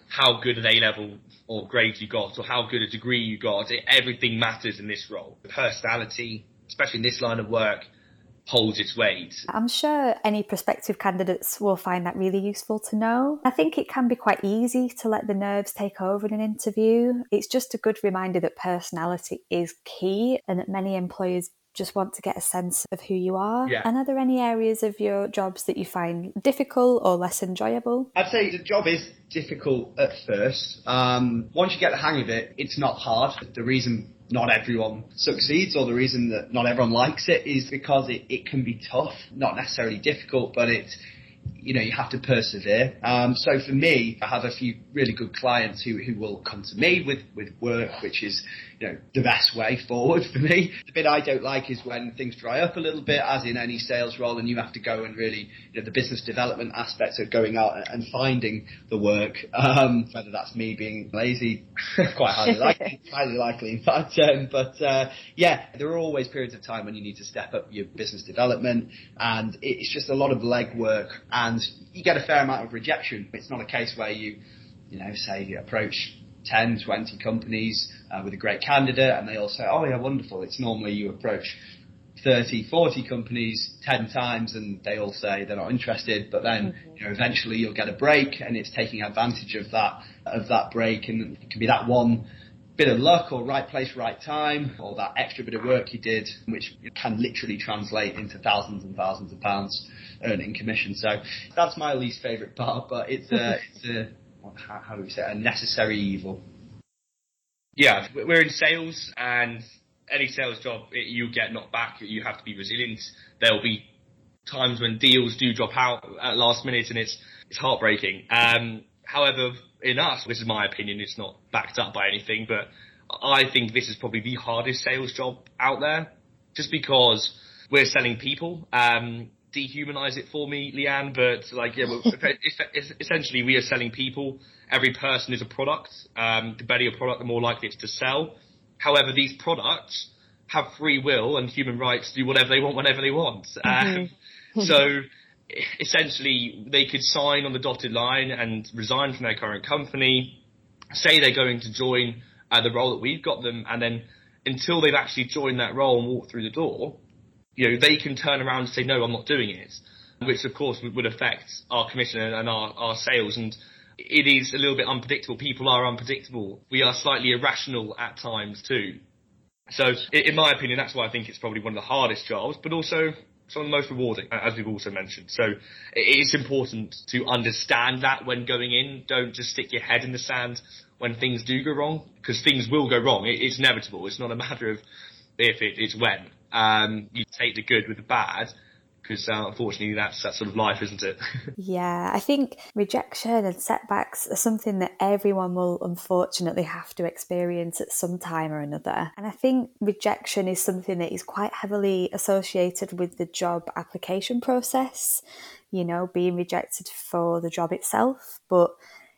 how 0.09 0.39
good 0.41 0.57
an 0.57 0.65
A 0.65 0.79
level 0.79 1.17
or 1.47 1.67
grade 1.67 1.95
you 1.97 2.07
got 2.07 2.37
or 2.37 2.43
how 2.43 2.67
good 2.69 2.81
a 2.81 2.87
degree 2.89 3.19
you 3.19 3.37
got. 3.37 3.71
Everything 3.87 4.39
matters 4.39 4.79
in 4.79 4.87
this 4.87 5.07
role. 5.11 5.37
Personality, 5.49 6.45
especially 6.67 6.99
in 6.99 7.03
this 7.03 7.21
line 7.21 7.39
of 7.39 7.49
work, 7.49 7.85
holds 8.45 8.79
its 8.79 8.95
weight. 8.97 9.33
I'm 9.49 9.67
sure 9.67 10.15
any 10.23 10.43
prospective 10.43 10.99
candidates 10.99 11.59
will 11.61 11.77
find 11.77 12.05
that 12.05 12.15
really 12.15 12.39
useful 12.39 12.79
to 12.89 12.95
know. 12.95 13.39
I 13.43 13.51
think 13.51 13.77
it 13.77 13.87
can 13.87 14.07
be 14.07 14.15
quite 14.15 14.43
easy 14.43 14.89
to 14.99 15.09
let 15.09 15.27
the 15.27 15.33
nerves 15.33 15.71
take 15.71 16.01
over 16.01 16.27
in 16.27 16.33
an 16.33 16.41
interview. 16.41 17.13
It's 17.31 17.47
just 17.47 17.73
a 17.73 17.77
good 17.77 17.97
reminder 18.03 18.39
that 18.41 18.55
personality 18.55 19.41
is 19.49 19.75
key 19.85 20.39
and 20.47 20.59
that 20.59 20.69
many 20.69 20.95
employers 20.95 21.49
just 21.73 21.95
want 21.95 22.13
to 22.13 22.21
get 22.21 22.37
a 22.37 22.41
sense 22.41 22.85
of 22.91 23.01
who 23.01 23.15
you 23.15 23.35
are. 23.35 23.67
Yeah. 23.67 23.81
And 23.83 23.97
are 23.97 24.05
there 24.05 24.19
any 24.19 24.39
areas 24.39 24.83
of 24.83 24.99
your 24.99 25.27
jobs 25.27 25.63
that 25.63 25.77
you 25.77 25.85
find 25.85 26.31
difficult 26.41 27.01
or 27.03 27.15
less 27.15 27.41
enjoyable? 27.41 28.11
I'd 28.15 28.29
say 28.29 28.51
the 28.55 28.63
job 28.63 28.87
is 28.87 29.09
difficult 29.29 29.97
at 29.97 30.11
first. 30.27 30.81
Um, 30.85 31.49
once 31.53 31.73
you 31.73 31.79
get 31.79 31.91
the 31.91 31.97
hang 31.97 32.21
of 32.21 32.29
it, 32.29 32.53
it's 32.57 32.77
not 32.77 32.97
hard. 32.99 33.33
The 33.55 33.63
reason 33.63 34.13
not 34.33 34.49
everyone 34.51 35.03
succeeds 35.15 35.75
or 35.75 35.85
the 35.85 35.93
reason 35.93 36.29
that 36.31 36.51
not 36.51 36.65
everyone 36.65 36.91
likes 36.91 37.29
it 37.29 37.45
is 37.45 37.69
because 37.69 38.09
it, 38.09 38.23
it 38.29 38.47
can 38.47 38.63
be 38.63 38.81
tough, 38.91 39.13
not 39.31 39.55
necessarily 39.55 39.99
difficult, 39.99 40.53
but 40.55 40.69
it's 40.69 40.97
you 41.63 41.73
know, 41.73 41.81
you 41.81 41.93
have 41.95 42.09
to 42.09 42.19
persevere. 42.19 42.93
Um, 43.03 43.35
so 43.35 43.51
for 43.65 43.71
me, 43.71 44.19
I 44.21 44.27
have 44.27 44.43
a 44.43 44.51
few 44.51 44.75
really 44.93 45.13
good 45.13 45.33
clients 45.33 45.81
who, 45.81 45.97
who 45.97 46.19
will 46.19 46.43
come 46.45 46.63
to 46.63 46.75
me 46.75 47.03
with, 47.07 47.19
with 47.35 47.53
work, 47.61 47.89
which 48.01 48.21
is, 48.21 48.43
you 48.79 48.87
know, 48.87 48.97
the 49.15 49.21
best 49.21 49.55
way 49.55 49.79
forward 49.87 50.23
for 50.31 50.39
me. 50.39 50.73
The 50.85 50.91
bit 50.91 51.05
I 51.05 51.21
don't 51.21 51.41
like 51.41 51.71
is 51.71 51.79
when 51.85 52.13
things 52.17 52.35
dry 52.35 52.59
up 52.59 52.75
a 52.75 52.81
little 52.81 53.01
bit, 53.01 53.21
as 53.25 53.45
in 53.45 53.55
any 53.55 53.77
sales 53.77 54.19
role, 54.19 54.39
and 54.39 54.49
you 54.49 54.57
have 54.57 54.73
to 54.73 54.79
go 54.81 55.05
and 55.05 55.15
really, 55.15 55.49
you 55.71 55.79
know, 55.79 55.85
the 55.85 55.91
business 55.91 56.21
development 56.25 56.73
aspects 56.75 57.19
of 57.19 57.31
going 57.31 57.55
out 57.55 57.75
and 57.87 58.05
finding 58.11 58.67
the 58.89 58.97
work, 58.97 59.37
um, 59.53 60.09
whether 60.11 60.31
that's 60.31 60.53
me 60.55 60.75
being 60.77 61.11
lazy, 61.13 61.63
quite 62.17 62.33
highly 62.33 62.57
likely, 62.57 62.99
highly 63.11 63.37
likely 63.37 63.71
in 63.71 63.83
fact. 63.83 64.19
Um, 64.19 64.49
but, 64.51 64.81
uh, 64.81 65.11
yeah, 65.37 65.67
there 65.77 65.87
are 65.87 65.97
always 65.97 66.27
periods 66.27 66.53
of 66.53 66.61
time 66.61 66.85
when 66.85 66.95
you 66.95 67.01
need 67.01 67.15
to 67.17 67.25
step 67.25 67.53
up 67.53 67.67
your 67.71 67.85
business 67.85 68.23
development, 68.23 68.89
and 69.17 69.57
it's 69.61 69.93
just 69.93 70.09
a 70.09 70.15
lot 70.15 70.31
of 70.31 70.39
legwork 70.39 71.09
and 71.33 71.59
you 71.91 72.03
get 72.03 72.15
a 72.15 72.25
fair 72.25 72.43
amount 72.43 72.65
of 72.65 72.73
rejection. 72.73 73.27
It's 73.33 73.49
not 73.49 73.59
a 73.59 73.65
case 73.65 73.93
where 73.97 74.11
you, 74.11 74.37
you 74.89 74.99
know, 74.99 75.11
say 75.13 75.43
you 75.43 75.59
approach 75.59 75.95
10, 76.45 76.81
20 76.85 77.17
companies 77.17 77.91
uh, 78.11 78.21
with 78.23 78.33
a 78.33 78.37
great 78.37 78.61
candidate 78.61 79.17
and 79.17 79.27
they 79.27 79.37
all 79.37 79.49
say, 79.49 79.63
oh 79.69 79.83
yeah, 79.83 79.97
wonderful. 79.97 80.43
It's 80.43 80.59
normally 80.59 80.91
you 80.91 81.09
approach 81.09 81.57
30, 82.23 82.69
40 82.69 83.07
companies 83.09 83.73
10 83.81 84.11
times 84.11 84.55
and 84.55 84.81
they 84.83 84.97
all 84.97 85.11
say 85.11 85.43
they're 85.45 85.57
not 85.57 85.71
interested, 85.71 86.29
but 86.31 86.43
then, 86.43 86.73
mm-hmm. 86.73 86.97
you 86.97 87.05
know, 87.05 87.11
eventually 87.11 87.57
you'll 87.57 87.73
get 87.73 87.89
a 87.89 87.93
break 87.93 88.39
and 88.39 88.55
it's 88.55 88.71
taking 88.71 89.01
advantage 89.01 89.55
of 89.55 89.71
that, 89.71 90.01
of 90.27 90.47
that 90.49 90.71
break 90.71 91.09
and 91.09 91.35
it 91.37 91.49
can 91.49 91.59
be 91.59 91.67
that 91.67 91.87
one 91.87 92.29
bit 92.77 92.87
of 92.87 92.99
luck 92.99 93.31
or 93.31 93.43
right 93.43 93.67
place, 93.67 93.95
right 93.95 94.19
time, 94.21 94.75
or 94.79 94.95
that 94.95 95.13
extra 95.17 95.43
bit 95.43 95.53
of 95.53 95.63
work 95.63 95.93
you 95.93 95.99
did, 95.99 96.27
which 96.47 96.75
can 96.99 97.21
literally 97.21 97.57
translate 97.57 98.15
into 98.15 98.39
thousands 98.39 98.83
and 98.83 98.95
thousands 98.95 99.31
of 99.31 99.39
pounds 99.41 99.89
earning 100.23 100.55
commission. 100.55 100.95
So 100.95 101.09
that's 101.55 101.77
my 101.77 101.93
least 101.93 102.21
favourite 102.21 102.55
part, 102.55 102.89
but 102.89 103.09
it's 103.09 103.31
a, 103.31 103.59
it's 103.75 103.85
a 103.85 104.09
how, 104.67 104.79
how 104.79 104.95
do 104.95 105.03
we 105.03 105.09
say 105.09 105.21
it, 105.21 105.37
a 105.37 105.39
necessary 105.39 105.97
evil. 105.97 106.41
Yeah, 107.75 108.07
we're 108.13 108.41
in 108.41 108.49
sales, 108.49 109.11
and 109.17 109.63
any 110.11 110.27
sales 110.27 110.59
job 110.59 110.89
you 110.91 111.31
get 111.31 111.51
knocked 111.53 111.71
back. 111.71 111.97
You 112.01 112.23
have 112.23 112.37
to 112.37 112.43
be 112.43 112.55
resilient. 112.55 112.99
There 113.41 113.53
will 113.53 113.63
be 113.63 113.83
times 114.51 114.81
when 114.81 114.97
deals 114.97 115.37
do 115.37 115.53
drop 115.53 115.71
out 115.75 116.03
at 116.21 116.37
last 116.37 116.65
minute, 116.65 116.87
and 116.89 116.97
it's 116.99 117.17
it's 117.49 117.57
heartbreaking. 117.57 118.27
Um, 118.29 118.83
however, 119.05 119.51
in 119.83 119.99
us, 119.99 120.25
this 120.27 120.39
is 120.39 120.47
my 120.47 120.65
opinion. 120.65 120.99
It's 120.99 121.17
not 121.17 121.37
backed 121.51 121.77
up 121.77 121.93
by 121.93 122.07
anything, 122.07 122.45
but 122.47 122.67
I 123.21 123.49
think 123.51 123.73
this 123.73 123.89
is 123.89 123.95
probably 123.95 124.21
the 124.21 124.35
hardest 124.35 124.83
sales 124.83 125.13
job 125.13 125.37
out 125.59 125.79
there, 125.79 126.11
just 126.55 126.71
because 126.71 127.37
we're 127.69 127.85
selling 127.85 128.17
people. 128.17 128.67
Um, 128.71 129.31
dehumanize 129.55 130.17
it 130.17 130.25
for 130.31 130.47
me, 130.47 130.73
Leanne, 130.75 131.13
but 131.13 131.55
like, 131.55 131.77
yeah, 131.77 131.85
essentially 132.99 133.43
we 133.43 133.55
are 133.55 133.61
selling 133.61 133.91
people. 133.91 134.39
Every 134.71 134.93
person 134.93 135.33
is 135.33 135.41
a 135.41 135.45
product. 135.45 135.89
Um, 136.15 136.55
the 136.57 136.63
better 136.63 136.83
your 136.83 136.97
product, 136.97 137.19
the 137.19 137.25
more 137.25 137.41
likely 137.41 137.67
it's 137.67 137.77
to 137.77 137.87
sell. 137.87 138.35
However, 138.77 139.13
these 139.13 139.33
products 139.37 140.09
have 140.47 140.65
free 140.77 140.99
will 140.99 141.37
and 141.37 141.49
human 141.49 141.77
rights 141.77 142.11
to 142.13 142.21
do 142.21 142.27
whatever 142.27 142.49
they 142.49 142.59
want 142.59 142.75
whenever 142.75 143.01
they 143.01 143.11
want. 143.11 143.47
Mm-hmm. 143.63 144.59
Um, 144.59 144.65
so 144.65 145.01
essentially 145.79 146.65
they 146.69 146.85
could 146.85 147.01
sign 147.01 147.45
on 147.45 147.53
the 147.53 147.59
dotted 147.59 147.91
line 147.91 148.31
and 148.31 148.69
resign 148.73 149.13
from 149.13 149.23
their 149.23 149.35
current 149.35 149.65
company, 149.65 150.43
say 150.93 151.19
they're 151.19 151.35
going 151.35 151.59
to 151.61 151.73
join 151.73 152.21
uh, 152.51 152.61
the 152.61 152.71
role 152.71 152.91
that 152.91 153.01
we've 153.01 153.23
got 153.23 153.41
them, 153.41 153.65
and 153.67 153.81
then 153.81 154.03
until 154.45 154.81
they've 154.81 154.93
actually 154.93 155.25
joined 155.25 155.59
that 155.59 155.75
role 155.75 155.99
and 155.99 156.07
walked 156.07 156.31
through 156.31 156.43
the 156.43 156.49
door, 156.49 156.97
you 157.55 157.69
know, 157.69 157.79
they 157.79 157.97
can 157.97 158.15
turn 158.15 158.41
around 158.41 158.61
and 158.61 158.69
say, 158.69 158.83
no, 158.83 159.03
I'm 159.03 159.11
not 159.11 159.25
doing 159.25 159.49
it, 159.49 159.73
which 160.21 160.43
of 160.45 160.53
course 160.53 160.79
would 160.83 161.05
affect 161.05 161.45
our 161.69 161.89
commission 161.89 162.21
and 162.21 162.49
our, 162.49 162.73
our 162.75 162.95
sales. 162.95 163.37
And 163.37 163.55
it 163.97 164.27
is 164.27 164.53
a 164.53 164.57
little 164.57 164.75
bit 164.75 164.87
unpredictable. 164.87 165.37
People 165.37 165.69
are 165.69 165.85
unpredictable. 165.87 166.61
We 166.71 166.81
are 166.81 166.93
slightly 166.93 167.31
irrational 167.31 167.95
at 167.97 168.17
times 168.17 168.63
too. 168.67 168.99
So 169.69 169.93
in 170.11 170.35
my 170.35 170.51
opinion, 170.51 170.77
that's 170.77 170.93
why 170.93 171.07
I 171.07 171.11
think 171.11 171.29
it's 171.29 171.37
probably 171.37 171.61
one 171.61 171.77
of 171.77 171.81
the 171.81 171.87
hardest 171.87 172.27
jobs, 172.27 172.57
but 172.61 172.73
also 172.73 173.13
some 173.53 173.63
of 173.63 173.67
the 173.67 173.77
most 173.77 173.91
rewarding, 173.91 174.27
as 174.31 174.55
we've 174.55 174.67
also 174.67 174.89
mentioned. 174.89 175.29
So 175.29 175.43
it's 175.93 176.33
important 176.33 176.95
to 177.07 177.25
understand 177.25 178.03
that 178.03 178.25
when 178.25 178.45
going 178.45 178.71
in. 178.71 179.03
Don't 179.07 179.33
just 179.33 179.51
stick 179.51 179.71
your 179.71 179.81
head 179.81 180.03
in 180.03 180.11
the 180.11 180.19
sand 180.19 180.61
when 180.97 181.15
things 181.15 181.43
do 181.43 181.63
go 181.63 181.71
wrong, 181.71 182.09
because 182.17 182.41
things 182.43 182.67
will 182.69 182.89
go 182.89 182.97
wrong. 182.97 183.25
It's 183.25 183.59
inevitable. 183.59 184.07
It's 184.07 184.19
not 184.19 184.31
a 184.31 184.35
matter 184.35 184.71
of 184.71 184.77
if, 185.37 185.61
it, 185.61 185.75
it's 185.77 185.95
when. 185.95 186.29
Um, 186.51 187.09
you 187.13 187.25
take 187.37 187.55
the 187.55 187.63
good 187.63 187.87
with 187.87 187.97
the 187.97 188.03
bad, 188.03 188.49
because 189.03 189.27
uh, 189.27 189.47
unfortunately 189.47 189.93
that's 189.93 190.23
that 190.23 190.33
sort 190.33 190.49
of 190.49 190.55
life, 190.55 190.81
isn't 190.81 191.03
it? 191.03 191.17
yeah, 191.57 192.09
I 192.13 192.19
think 192.19 192.57
rejection 192.73 193.45
and 193.45 193.61
setbacks 193.61 194.27
are 194.27 194.37
something 194.37 194.79
that 194.79 194.93
everyone 194.99 195.55
will 195.55 195.77
unfortunately 195.83 196.63
have 196.63 196.95
to 196.95 197.05
experience 197.05 197.81
at 197.81 197.91
some 197.91 198.17
time 198.17 198.51
or 198.51 198.61
another. 198.61 199.11
And 199.17 199.27
I 199.27 199.31
think 199.31 199.71
rejection 199.81 200.47
is 200.47 200.61
something 200.61 200.99
that 200.99 201.13
is 201.13 201.21
quite 201.21 201.53
heavily 201.53 202.09
associated 202.13 202.97
with 202.97 203.17
the 203.17 203.25
job 203.25 203.69
application 203.75 204.39
process, 204.39 205.21
you 205.69 205.83
know, 205.83 206.09
being 206.13 206.35
rejected 206.35 206.87
for 206.87 207.41
the 207.41 207.49
job 207.49 207.73
itself, 207.73 208.39
but 208.49 208.71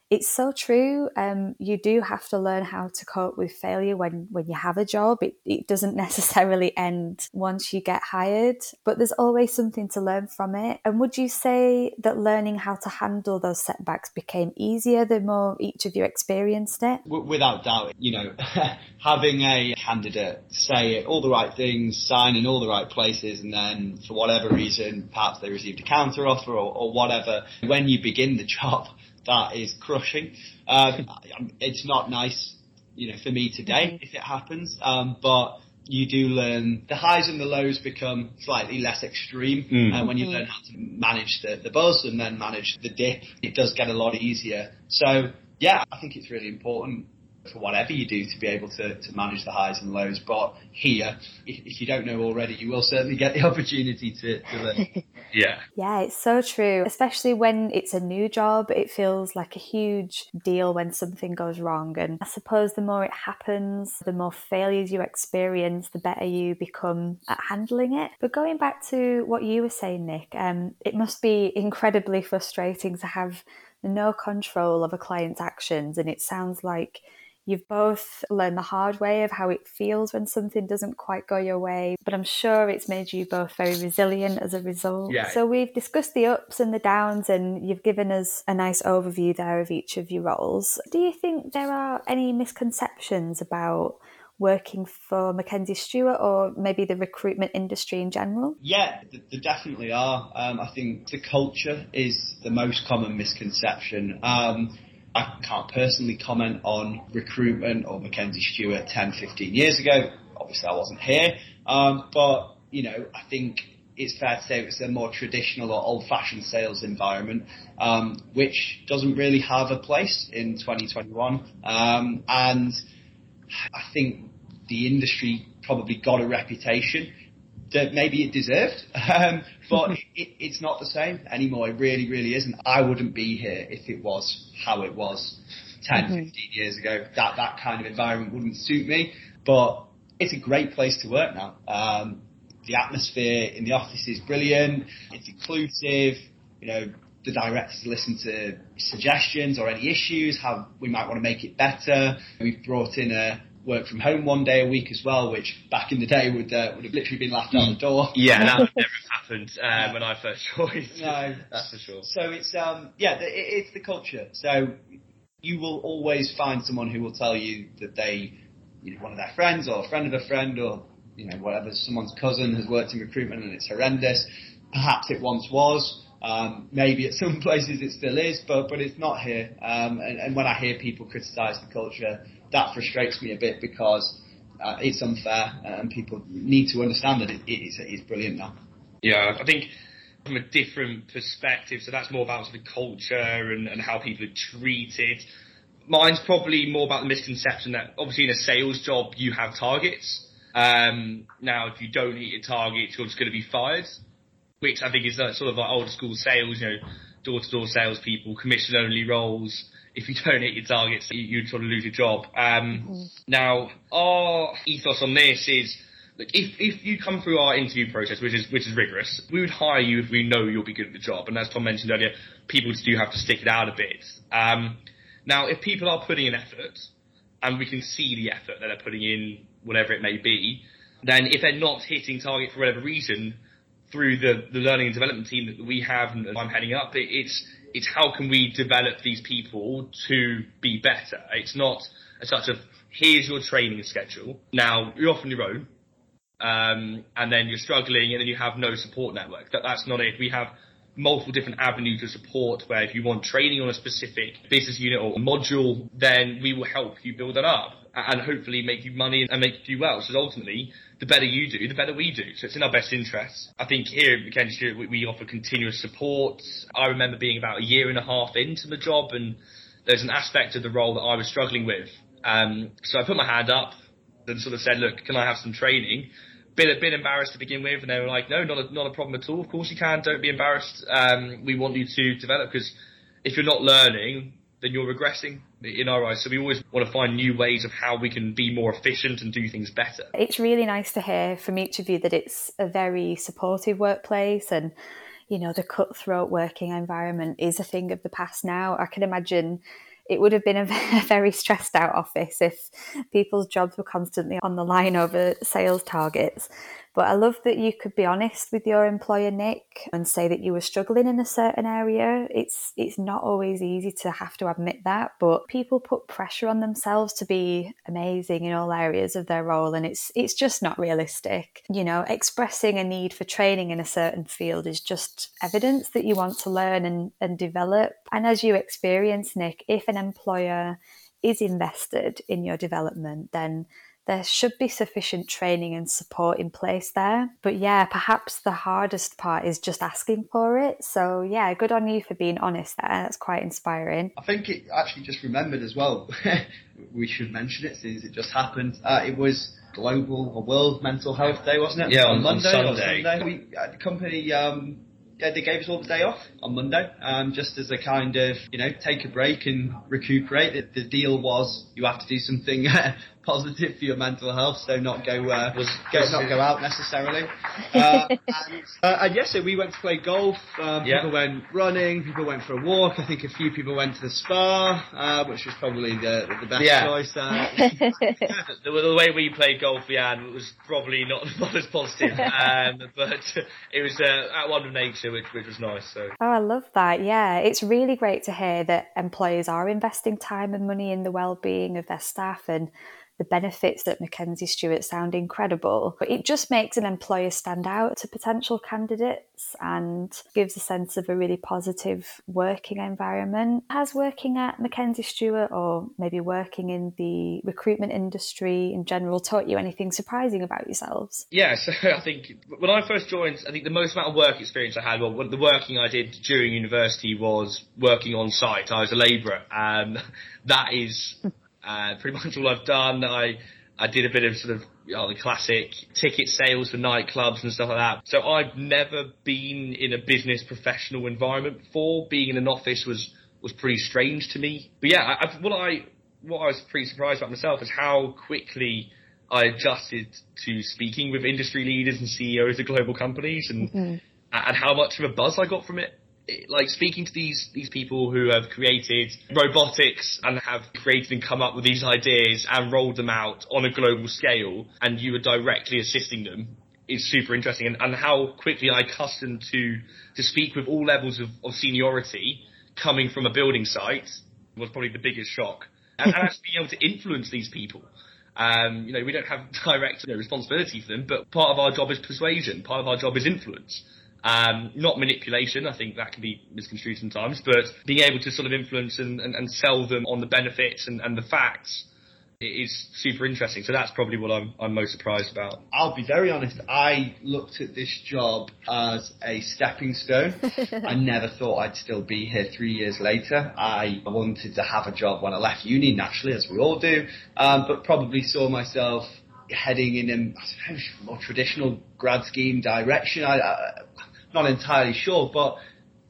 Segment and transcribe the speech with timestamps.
[0.10, 1.10] it's so true.
[1.16, 4.78] Um, you do have to learn how to cope with failure when, when you have
[4.78, 5.20] a job.
[5.22, 10.28] It, it doesn't necessarily end once you get hired, but there's always something to learn
[10.28, 10.80] from it.
[10.86, 15.58] And would you say that learning how to handle those setbacks became easier the more
[15.60, 17.02] each of you experienced it?
[17.06, 18.34] Without doubt, you know,
[19.00, 23.54] having a candidate say all the right things, sign in all the right places, and
[23.54, 28.02] then for whatever reason, perhaps they received a counter offer or, or whatever, when you
[28.02, 28.88] begin the job,
[29.26, 30.36] that is crushing.
[30.68, 31.08] Um,
[31.60, 32.56] it's not nice,
[32.96, 34.04] you know, for me today mm-hmm.
[34.04, 38.80] if it happens, um, but you do learn the highs and the lows become slightly
[38.80, 39.94] less extreme mm.
[39.94, 43.22] uh, when you learn how to manage the, the buzz and then manage the dip.
[43.44, 44.72] It does get a lot easier.
[44.88, 47.06] So yeah, I think it's really important
[47.52, 50.20] for whatever you do to be able to, to manage the highs and lows.
[50.26, 54.42] But here, if, if you don't know already, you will certainly get the opportunity to,
[54.42, 54.88] to learn.
[55.36, 55.60] yeah.
[55.76, 56.84] Yeah, it's so true.
[56.86, 61.60] Especially when it's a new job, it feels like a huge deal when something goes
[61.60, 61.98] wrong.
[62.00, 66.56] And I suppose the more it happens, the more failures you experience, the better you
[66.56, 68.12] become at handling it.
[68.22, 72.98] But going back to what you were saying, Nick, um, it must be incredibly frustrating
[73.00, 73.44] to have
[73.84, 75.98] no control of a client's actions.
[75.98, 77.02] And it sounds like
[77.46, 81.38] You've both learned the hard way of how it feels when something doesn't quite go
[81.38, 85.14] your way, but I'm sure it's made you both very resilient as a result.
[85.14, 85.30] Yeah.
[85.30, 89.36] So we've discussed the ups and the downs, and you've given us a nice overview
[89.36, 90.80] there of each of your roles.
[90.92, 93.96] Do you think there are any misconceptions about
[94.38, 98.56] working for Mackenzie Stuart or maybe the recruitment industry in general?
[98.62, 100.32] Yeah, there definitely are.
[100.36, 104.20] Um, I think the culture is the most common misconception.
[104.24, 104.78] Um,
[105.16, 110.12] I can't personally comment on recruitment or Mackenzie Stuart 10, 15 years ago.
[110.36, 111.38] Obviously, I wasn't here.
[111.66, 113.62] Um, but, you know, I think
[113.96, 117.46] it's fair to say it's a more traditional or old-fashioned sales environment,
[117.80, 121.46] um, which doesn't really have a place in 2021.
[121.64, 122.74] Um, and
[123.74, 124.32] I think
[124.68, 127.14] the industry probably got a reputation
[127.74, 131.70] that maybe it deserved, um, but it, it's not the same anymore.
[131.70, 132.56] It really, really isn't.
[132.66, 135.38] I wouldn't be here if it was how it was
[135.84, 136.14] 10, mm-hmm.
[136.26, 137.06] 15 years ago.
[137.16, 139.14] That that kind of environment wouldn't suit me.
[139.46, 139.86] But
[140.20, 141.56] it's a great place to work now.
[141.68, 142.22] Um,
[142.68, 144.86] the atmosphere in the office is brilliant.
[145.12, 146.16] It's inclusive.
[146.62, 146.94] You know,
[147.26, 151.58] the directors listen to suggestions or any issues, how we might want to make it
[151.58, 152.18] better.
[152.40, 155.92] We've brought in a work from home one day a week as well, which back
[155.92, 158.10] in the day would uh, would have literally been laughed out the door.
[158.16, 160.90] Yeah, that would never have happened uh, when I first joined.
[161.00, 162.02] No, that's for sure.
[162.04, 164.28] So it's um yeah, it, it's the culture.
[164.34, 164.74] So
[165.42, 168.34] you will always find someone who will tell you that they,
[168.82, 170.84] you know, one of their friends or a friend of a friend or
[171.16, 174.26] you know whatever, someone's cousin has worked in recruitment and it's horrendous.
[174.72, 176.02] Perhaps it once was.
[176.22, 179.52] Um, maybe at some places it still is, but but it's not here.
[179.62, 182.26] Um, and, and when I hear people criticise the culture,
[182.56, 184.18] that frustrates me a bit because
[184.64, 188.38] uh, it's unfair and people need to understand that it, it is, it is brilliant
[188.38, 188.56] now.
[189.02, 189.66] Yeah, I think
[190.26, 194.26] from a different perspective, so that's more about sort of culture and, and how people
[194.26, 195.22] are treated.
[195.88, 200.26] Mine's probably more about the misconception that obviously in a sales job you have targets.
[200.56, 203.86] Um, now, if you don't hit your targets, you're just going to be fired,
[204.60, 206.88] which I think is sort of like old school sales, you know,
[207.26, 211.48] door to door salespeople, commission only roles if you don't hit your targets, you, you
[211.48, 212.26] sort of lose your job.
[212.36, 213.04] Um, mm-hmm.
[213.28, 215.76] Now, our ethos on this is
[216.18, 219.42] look, if if you come through our interview process, which is which is rigorous, we
[219.42, 221.28] would hire you if we know you'll be good at the job.
[221.28, 222.12] And as Tom mentioned earlier,
[222.48, 224.04] people do have to stick it out a bit.
[224.32, 224.78] Um,
[225.26, 226.78] now, if people are putting in effort,
[227.42, 230.62] and we can see the effort that they're putting in, whatever it may be,
[231.04, 233.36] then if they're not hitting target for whatever reason,
[233.92, 237.08] through the, the learning and development team that we have and I'm heading up, it,
[237.10, 241.22] it's it's how can we develop these people to be better.
[241.34, 241.82] It's not
[242.22, 242.56] a such of
[242.90, 244.40] here's your training schedule.
[244.54, 245.68] Now you're off on your own,
[246.40, 249.52] um, and then you're struggling, and then you have no support network.
[249.52, 250.16] That that's not it.
[250.18, 250.48] We have
[250.96, 255.02] multiple different avenues of support where if you want training on a specific business unit
[255.02, 259.28] or module, then we will help you build that up and hopefully make you money
[259.30, 260.02] and make you well.
[260.02, 262.36] So ultimately, the better you do, the better we do.
[262.36, 263.54] So it's in our best interest.
[263.58, 266.42] I think here at Mackenzie Stuart, we, we offer continuous support.
[266.76, 269.36] I remember being about a year and a half into the job and
[269.86, 271.90] there's an aspect of the role that I was struggling with.
[272.24, 273.74] Um, so I put my hand up
[274.28, 276.10] and sort of said, look, can I have some training?
[276.58, 278.94] A bit embarrassed to begin with, and they were like, no, not a, not a
[278.94, 279.42] problem at all.
[279.42, 280.02] Of course you can.
[280.02, 280.86] Don't be embarrassed.
[280.90, 282.72] Um, we want you to develop because
[283.26, 286.22] if you're not learning, then you're regressing in our eyes.
[286.24, 289.22] So we always want to find new ways of how we can be more efficient
[289.22, 290.04] and do things better.
[290.14, 294.52] It's really nice to hear from each of you that it's a very supportive workplace
[294.52, 294.72] and
[295.28, 298.78] you know the cutthroat working environment is a thing of the past now.
[298.78, 299.62] I can imagine
[300.10, 300.66] it would have been a
[301.06, 302.70] very stressed out office if
[303.12, 306.48] people's jobs were constantly on the line over sales targets.
[306.96, 310.40] But I love that you could be honest with your employer, Nick, and say that
[310.40, 312.28] you were struggling in a certain area.
[312.32, 316.62] It's it's not always easy to have to admit that, but people put pressure on
[316.62, 320.80] themselves to be amazing in all areas of their role, and it's it's just not
[320.80, 321.64] realistic.
[321.70, 326.06] You know, expressing a need for training in a certain field is just evidence that
[326.06, 327.94] you want to learn and, and develop.
[328.12, 330.80] And as you experience, Nick, if an employer
[331.26, 333.66] is invested in your development, then
[334.06, 337.32] there should be sufficient training and support in place there.
[337.42, 340.84] But yeah, perhaps the hardest part is just asking for it.
[340.84, 342.90] So yeah, good on you for being honest there.
[342.90, 344.12] That's quite inspiring.
[344.18, 346.10] I think it actually just remembered as well.
[346.94, 348.78] we should mention it since it just happened.
[348.84, 351.94] Uh, it was Global or World Mental Health Day, wasn't it?
[351.94, 353.04] Yeah, on, on Monday on Sunday.
[353.04, 353.26] Sunday.
[353.26, 354.86] We, uh, the company um,
[355.20, 358.16] yeah, they gave us all the day off on Monday, um, just as a kind
[358.18, 360.54] of, you know, take a break and recuperate.
[360.74, 362.66] The, the deal was you have to do something
[363.26, 367.28] positive for your mental health, so not go, uh, was, go not go out necessarily.
[367.74, 368.20] Uh, and,
[368.84, 370.38] uh, and yes, so we went to play golf.
[370.62, 370.98] Um, yeah.
[371.02, 372.04] People went running.
[372.04, 372.94] People went for a walk.
[372.98, 376.48] I think a few people went to the spa, uh, which was probably the the
[376.48, 376.86] best yeah.
[376.86, 377.12] choice.
[377.16, 377.48] Uh.
[377.58, 383.20] the, the, way we played golf, yeah, was probably not not as positive, um, but
[383.74, 385.86] it was uh, at one of nature, which which was nice.
[385.94, 386.10] So.
[386.22, 387.04] Oh, I love that.
[387.04, 391.12] Yeah, it's really great to hear that employers are investing time and money in the
[391.12, 392.70] well-being of their staff and
[393.18, 397.98] the benefits that Mackenzie Stuart sound incredible, but it just makes an employer stand out
[397.98, 403.64] to potential candidates and gives a sense of a really positive working environment.
[403.70, 409.48] Has working at Mackenzie Stuart or maybe working in the recruitment industry in general taught
[409.48, 411.26] you anything surprising about yourselves?
[411.32, 414.42] Yeah, so I think when I first joined, I think the most amount of work
[414.42, 418.72] experience I had, well, the working I did during university was working on site.
[418.72, 419.42] I was a labourer.
[419.52, 419.98] Um,
[420.46, 421.16] that is
[421.66, 423.04] uh, pretty much all I've done.
[423.04, 423.40] I
[423.78, 427.44] I did a bit of sort of you know, the classic ticket sales for nightclubs
[427.44, 428.02] and stuff like that.
[428.06, 432.08] So I've never been in a business professional environment before.
[432.10, 434.72] Being in an office was was pretty strange to me.
[434.82, 435.86] But yeah, I, what I
[436.22, 438.92] what I was pretty surprised about myself is how quickly
[439.30, 440.08] I adjusted
[440.46, 443.96] to speaking with industry leaders and CEOs of global companies and mm-hmm.
[444.32, 446.00] and how much of a buzz I got from it
[446.48, 451.42] like speaking to these these people who have created robotics and have created and come
[451.42, 455.20] up with these ideas and rolled them out on a global scale, and you are
[455.20, 456.58] directly assisting them
[456.88, 459.78] is super interesting, and, and how quickly I accustomed to
[460.16, 462.42] to speak with all levels of, of seniority
[462.82, 464.10] coming from a building site
[464.58, 465.66] was probably the biggest shock,
[466.00, 467.84] and, and actually being able to influence these people.
[468.38, 471.60] Um, you know, we don't have direct you know, responsibility for them, but part of
[471.60, 472.64] our job is persuasion.
[472.64, 473.84] Part of our job is influence.
[474.26, 478.48] Um, not manipulation, I think that can be misconstrued sometimes, but being able to sort
[478.48, 481.86] of influence and, and, and sell them on the benefits and, and the facts
[482.42, 483.62] is super interesting.
[483.62, 485.60] So that's probably what I'm, I'm most surprised about.
[485.72, 486.60] I'll be very honest.
[486.68, 490.34] I looked at this job as a stepping stone.
[490.72, 493.54] I never thought I'd still be here three years later.
[493.56, 497.06] I wanted to have a job when I left uni, naturally, as we all do,
[497.38, 499.04] um, but probably saw myself
[499.52, 503.24] heading in a more traditional grad scheme direction.
[503.24, 503.82] I, I,
[504.36, 505.56] not entirely sure, but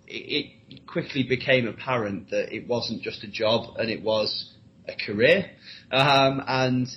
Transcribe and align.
it, 0.08 0.52
it 0.70 0.88
quickly 0.88 1.24
became 1.24 1.68
apparent 1.68 2.32
that 2.32 2.54
it 2.54 2.68
wasn't 2.68 3.02
just 3.02 3.24
a 3.24 3.28
job 3.28 3.78
and 3.78 3.90
it 3.90 4.04
was 4.04 4.54
a 4.88 4.96
career. 5.06 5.52
Um, 5.92 6.42
and 6.46 6.88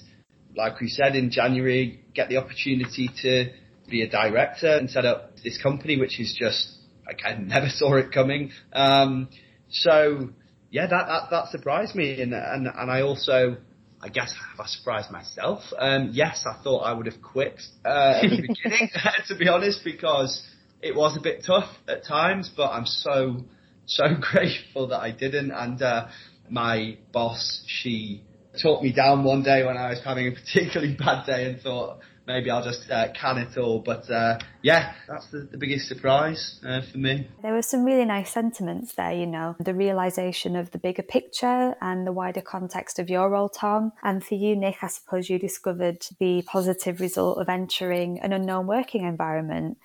like 0.57 0.81
we 0.81 0.89
said 0.89 1.15
in 1.15 1.31
January, 1.31 2.05
get 2.15 2.29
the 2.29 2.39
opportunity 2.39 3.09
to 3.23 3.53
be 3.89 4.03
a 4.03 4.09
director 4.09 4.77
and 4.77 4.91
set 4.91 5.05
up 5.05 5.37
this 5.45 5.61
company, 5.63 5.99
which 5.99 6.19
is 6.19 6.37
just 6.39 6.69
like 7.07 7.21
I 7.25 7.35
never 7.35 7.69
saw 7.69 7.97
it 7.97 8.13
coming. 8.13 8.51
Um, 8.73 9.29
so 9.71 10.31
yeah, 10.71 10.87
that, 10.87 11.07
that 11.07 11.31
that 11.31 11.49
surprised 11.51 11.95
me, 11.95 12.21
and 12.21 12.35
and 12.35 12.67
and 12.67 12.91
I 12.91 13.03
also. 13.03 13.59
I 14.01 14.11
guess 14.11 14.33
have 14.33 14.65
I 14.65 14.69
surprised 14.69 15.11
myself? 15.11 15.59
Um, 15.77 16.11
yes, 16.13 16.45
I 16.47 16.63
thought 16.63 16.83
I 16.83 16.93
would 16.93 17.07
have 17.07 17.21
quit 17.21 17.61
uh, 17.85 18.21
at 18.23 18.31
the 18.31 18.43
beginning, 18.43 18.91
to 19.27 19.37
be 19.37 19.49
honest, 19.49 19.81
because 19.83 20.41
it 20.83 20.95
was 20.95 21.17
a 21.17 21.21
bit 21.21 21.45
tough 21.45 21.71
at 21.89 22.05
times, 22.05 22.51
but 22.57 22.71
I'm 22.71 22.87
so 22.87 23.45
so 23.87 24.05
grateful 24.21 24.89
that 24.89 25.01
I 25.01 25.11
didn't. 25.11 25.51
And 25.51 25.81
uh, 25.83 26.09
my 26.51 26.99
boss, 27.13 27.65
she 27.67 28.23
talked 28.63 28.83
me 28.83 28.93
down 28.93 29.25
one 29.25 29.43
day 29.43 29.65
when 29.65 29.77
I 29.77 29.91
was 29.91 30.01
having 30.05 30.29
a 30.29 30.33
particularly 30.33 30.95
bad 30.99 31.27
day 31.27 31.51
and 31.51 31.61
thought 31.61 32.01
maybe 32.27 32.51
I'll 32.51 32.63
just 32.63 32.89
uh, 32.91 33.09
can 33.19 33.39
it 33.39 33.59
all. 33.59 33.81
But 33.81 34.09
uh, 34.11 34.39
yeah, 34.63 34.93
that's 35.09 35.29
the, 35.31 35.49
the 35.51 35.57
biggest 35.57 35.89
surprise 35.89 36.61
uh, 36.65 36.83
for 36.93 36.99
me. 36.99 37.27
There 37.43 37.55
were 37.55 37.63
some 37.63 37.85
really 37.85 38.05
nice 38.05 38.31
sentiments 38.31 38.93
there, 38.95 39.13
you 39.13 39.27
know, 39.27 39.57
the 39.59 39.75
realization 39.75 40.55
of 40.55 40.71
the 40.71 40.79
bigger 40.79 41.03
picture 41.03 41.75
and 41.81 42.07
the 42.07 42.13
wider 42.13 42.43
context 42.43 42.99
of 42.99 43.09
your 43.09 43.31
role, 43.31 43.49
Tom. 43.49 43.93
And 44.03 44.23
for 44.23 44.35
you, 44.35 44.55
Nick, 44.55 44.77
I 44.83 44.89
suppose 44.89 45.31
you 45.31 45.39
discovered 45.39 46.07
the 46.21 46.43
positive 46.43 47.01
result 47.01 47.39
of 47.39 47.49
entering 47.49 48.21
an 48.21 48.33
unknown 48.33 48.67
working 48.67 49.05
environment. 49.05 49.79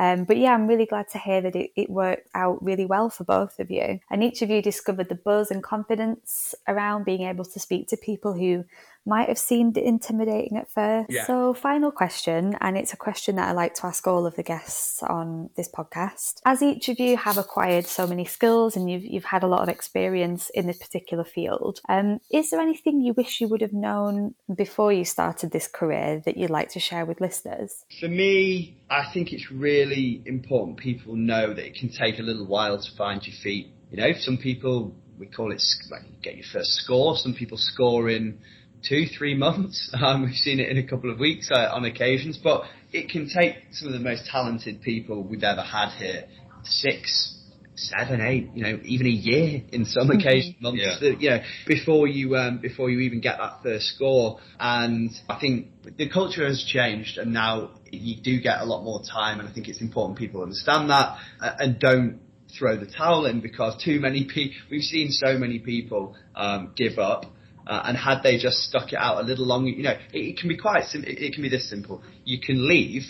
Um, 0.00 0.24
but 0.24 0.38
yeah, 0.38 0.54
I'm 0.54 0.66
really 0.66 0.86
glad 0.86 1.10
to 1.10 1.18
hear 1.18 1.42
that 1.42 1.54
it, 1.54 1.72
it, 1.76 1.90
worked 1.90 2.30
out 2.34 2.64
really 2.64 2.86
well 2.86 3.10
for 3.10 3.24
both 3.24 3.60
of 3.60 3.70
you. 3.70 4.00
And 4.10 4.24
each 4.24 4.40
of 4.40 4.48
you 4.48 4.62
discovered 4.62 5.10
the 5.10 5.14
buzz 5.14 5.50
and 5.50 5.62
confidence 5.62 6.54
around 6.66 7.04
being 7.04 7.20
able 7.20 7.44
to 7.44 7.60
speak 7.60 7.86
to 7.88 7.98
people 7.98 8.32
who 8.32 8.64
might 9.06 9.28
have 9.28 9.38
seemed 9.38 9.76
intimidating 9.76 10.56
at 10.56 10.70
first. 10.70 11.10
Yeah. 11.10 11.26
So, 11.26 11.54
final 11.54 11.90
question, 11.90 12.56
and 12.60 12.76
it's 12.76 12.92
a 12.92 12.96
question 12.96 13.36
that 13.36 13.48
I 13.48 13.52
like 13.52 13.74
to 13.74 13.86
ask 13.86 14.06
all 14.06 14.26
of 14.26 14.36
the 14.36 14.42
guests 14.42 15.02
on 15.02 15.50
this 15.56 15.68
podcast. 15.68 16.40
As 16.44 16.62
each 16.62 16.88
of 16.88 17.00
you 17.00 17.16
have 17.16 17.38
acquired 17.38 17.86
so 17.86 18.06
many 18.06 18.24
skills 18.24 18.76
and 18.76 18.90
you've, 18.90 19.04
you've 19.04 19.24
had 19.24 19.42
a 19.42 19.46
lot 19.46 19.62
of 19.62 19.68
experience 19.68 20.50
in 20.50 20.66
this 20.66 20.78
particular 20.78 21.24
field, 21.24 21.80
um, 21.88 22.20
is 22.30 22.50
there 22.50 22.60
anything 22.60 23.00
you 23.00 23.14
wish 23.14 23.40
you 23.40 23.48
would 23.48 23.62
have 23.62 23.72
known 23.72 24.34
before 24.54 24.92
you 24.92 25.04
started 25.04 25.50
this 25.50 25.66
career 25.66 26.22
that 26.24 26.36
you'd 26.36 26.50
like 26.50 26.70
to 26.70 26.80
share 26.80 27.04
with 27.04 27.20
listeners? 27.20 27.84
For 28.00 28.08
me, 28.08 28.76
I 28.90 29.10
think 29.12 29.32
it's 29.32 29.50
really 29.50 30.22
important 30.26 30.78
people 30.78 31.16
know 31.16 31.54
that 31.54 31.66
it 31.66 31.74
can 31.74 31.90
take 31.90 32.18
a 32.18 32.22
little 32.22 32.46
while 32.46 32.78
to 32.78 32.96
find 32.96 33.26
your 33.26 33.36
feet. 33.36 33.72
You 33.90 33.96
know, 33.96 34.12
some 34.12 34.36
people 34.36 34.94
we 35.20 35.26
call 35.26 35.52
it 35.52 35.62
like 35.90 36.02
get 36.22 36.36
your 36.36 36.46
first 36.50 36.72
score. 36.72 37.16
Some 37.16 37.34
people 37.34 37.58
score 37.58 38.08
in 38.08 38.38
two, 38.86 39.06
three 39.06 39.34
months. 39.34 39.94
Um, 40.00 40.24
we've 40.24 40.34
seen 40.34 40.60
it 40.60 40.68
in 40.70 40.78
a 40.78 40.82
couple 40.82 41.10
of 41.10 41.18
weeks 41.18 41.50
uh, 41.52 41.68
on 41.72 41.84
occasions, 41.84 42.38
but 42.42 42.62
it 42.90 43.10
can 43.10 43.28
take 43.28 43.56
some 43.72 43.88
of 43.88 43.92
the 43.92 44.00
most 44.00 44.24
talented 44.26 44.80
people 44.80 45.22
we've 45.22 45.42
ever 45.42 45.62
had 45.62 45.90
here 45.90 46.24
six, 46.64 47.36
seven, 47.74 48.20
eight, 48.20 48.48
you 48.54 48.62
know, 48.62 48.78
even 48.84 49.06
a 49.06 49.10
year 49.10 49.62
in 49.72 49.84
some 49.84 50.08
mm-hmm. 50.08 50.18
occasions, 50.18 50.56
months, 50.60 50.80
yeah. 50.82 50.96
that, 51.00 51.20
you 51.20 51.30
know, 51.30 51.40
before 51.66 52.06
you 52.06 52.36
um, 52.36 52.58
before 52.58 52.90
you 52.90 53.00
even 53.00 53.20
get 53.20 53.38
that 53.38 53.62
first 53.62 53.86
score. 53.88 54.40
And 54.58 55.10
I 55.28 55.38
think 55.38 55.68
the 55.96 56.08
culture 56.08 56.46
has 56.46 56.64
changed, 56.64 57.18
and 57.18 57.32
now 57.32 57.72
you 57.90 58.16
do 58.22 58.40
get 58.40 58.60
a 58.60 58.64
lot 58.64 58.82
more 58.84 59.02
time. 59.02 59.40
And 59.40 59.48
I 59.48 59.52
think 59.52 59.68
it's 59.68 59.80
important 59.80 60.18
people 60.18 60.42
understand 60.42 60.90
that 60.90 61.18
uh, 61.40 61.52
and 61.58 61.78
don't 61.78 62.20
throw 62.58 62.76
the 62.76 62.86
towel 62.86 63.26
in 63.26 63.40
because 63.40 63.82
too 63.82 64.00
many 64.00 64.24
people. 64.24 64.56
We've 64.70 64.82
seen 64.82 65.10
so 65.10 65.38
many 65.38 65.58
people 65.58 66.16
um, 66.34 66.72
give 66.76 66.98
up 66.98 67.26
Uh, 67.70 67.84
and 67.84 67.96
had 67.96 68.20
they 68.24 68.36
just 68.36 68.58
stuck 68.58 68.92
it 68.92 68.98
out 68.98 69.22
a 69.22 69.22
little 69.22 69.46
longer, 69.46 69.70
you 69.70 69.84
know, 69.84 69.96
it, 70.12 70.18
it 70.18 70.36
can 70.36 70.48
be 70.48 70.56
quite 70.56 70.82
sim- 70.86 71.04
it, 71.04 71.22
it, 71.22 71.32
can 71.32 71.40
be 71.40 71.48
this 71.48 71.70
simple. 71.70 72.02
You 72.24 72.40
can 72.40 72.68
leave, 72.68 73.04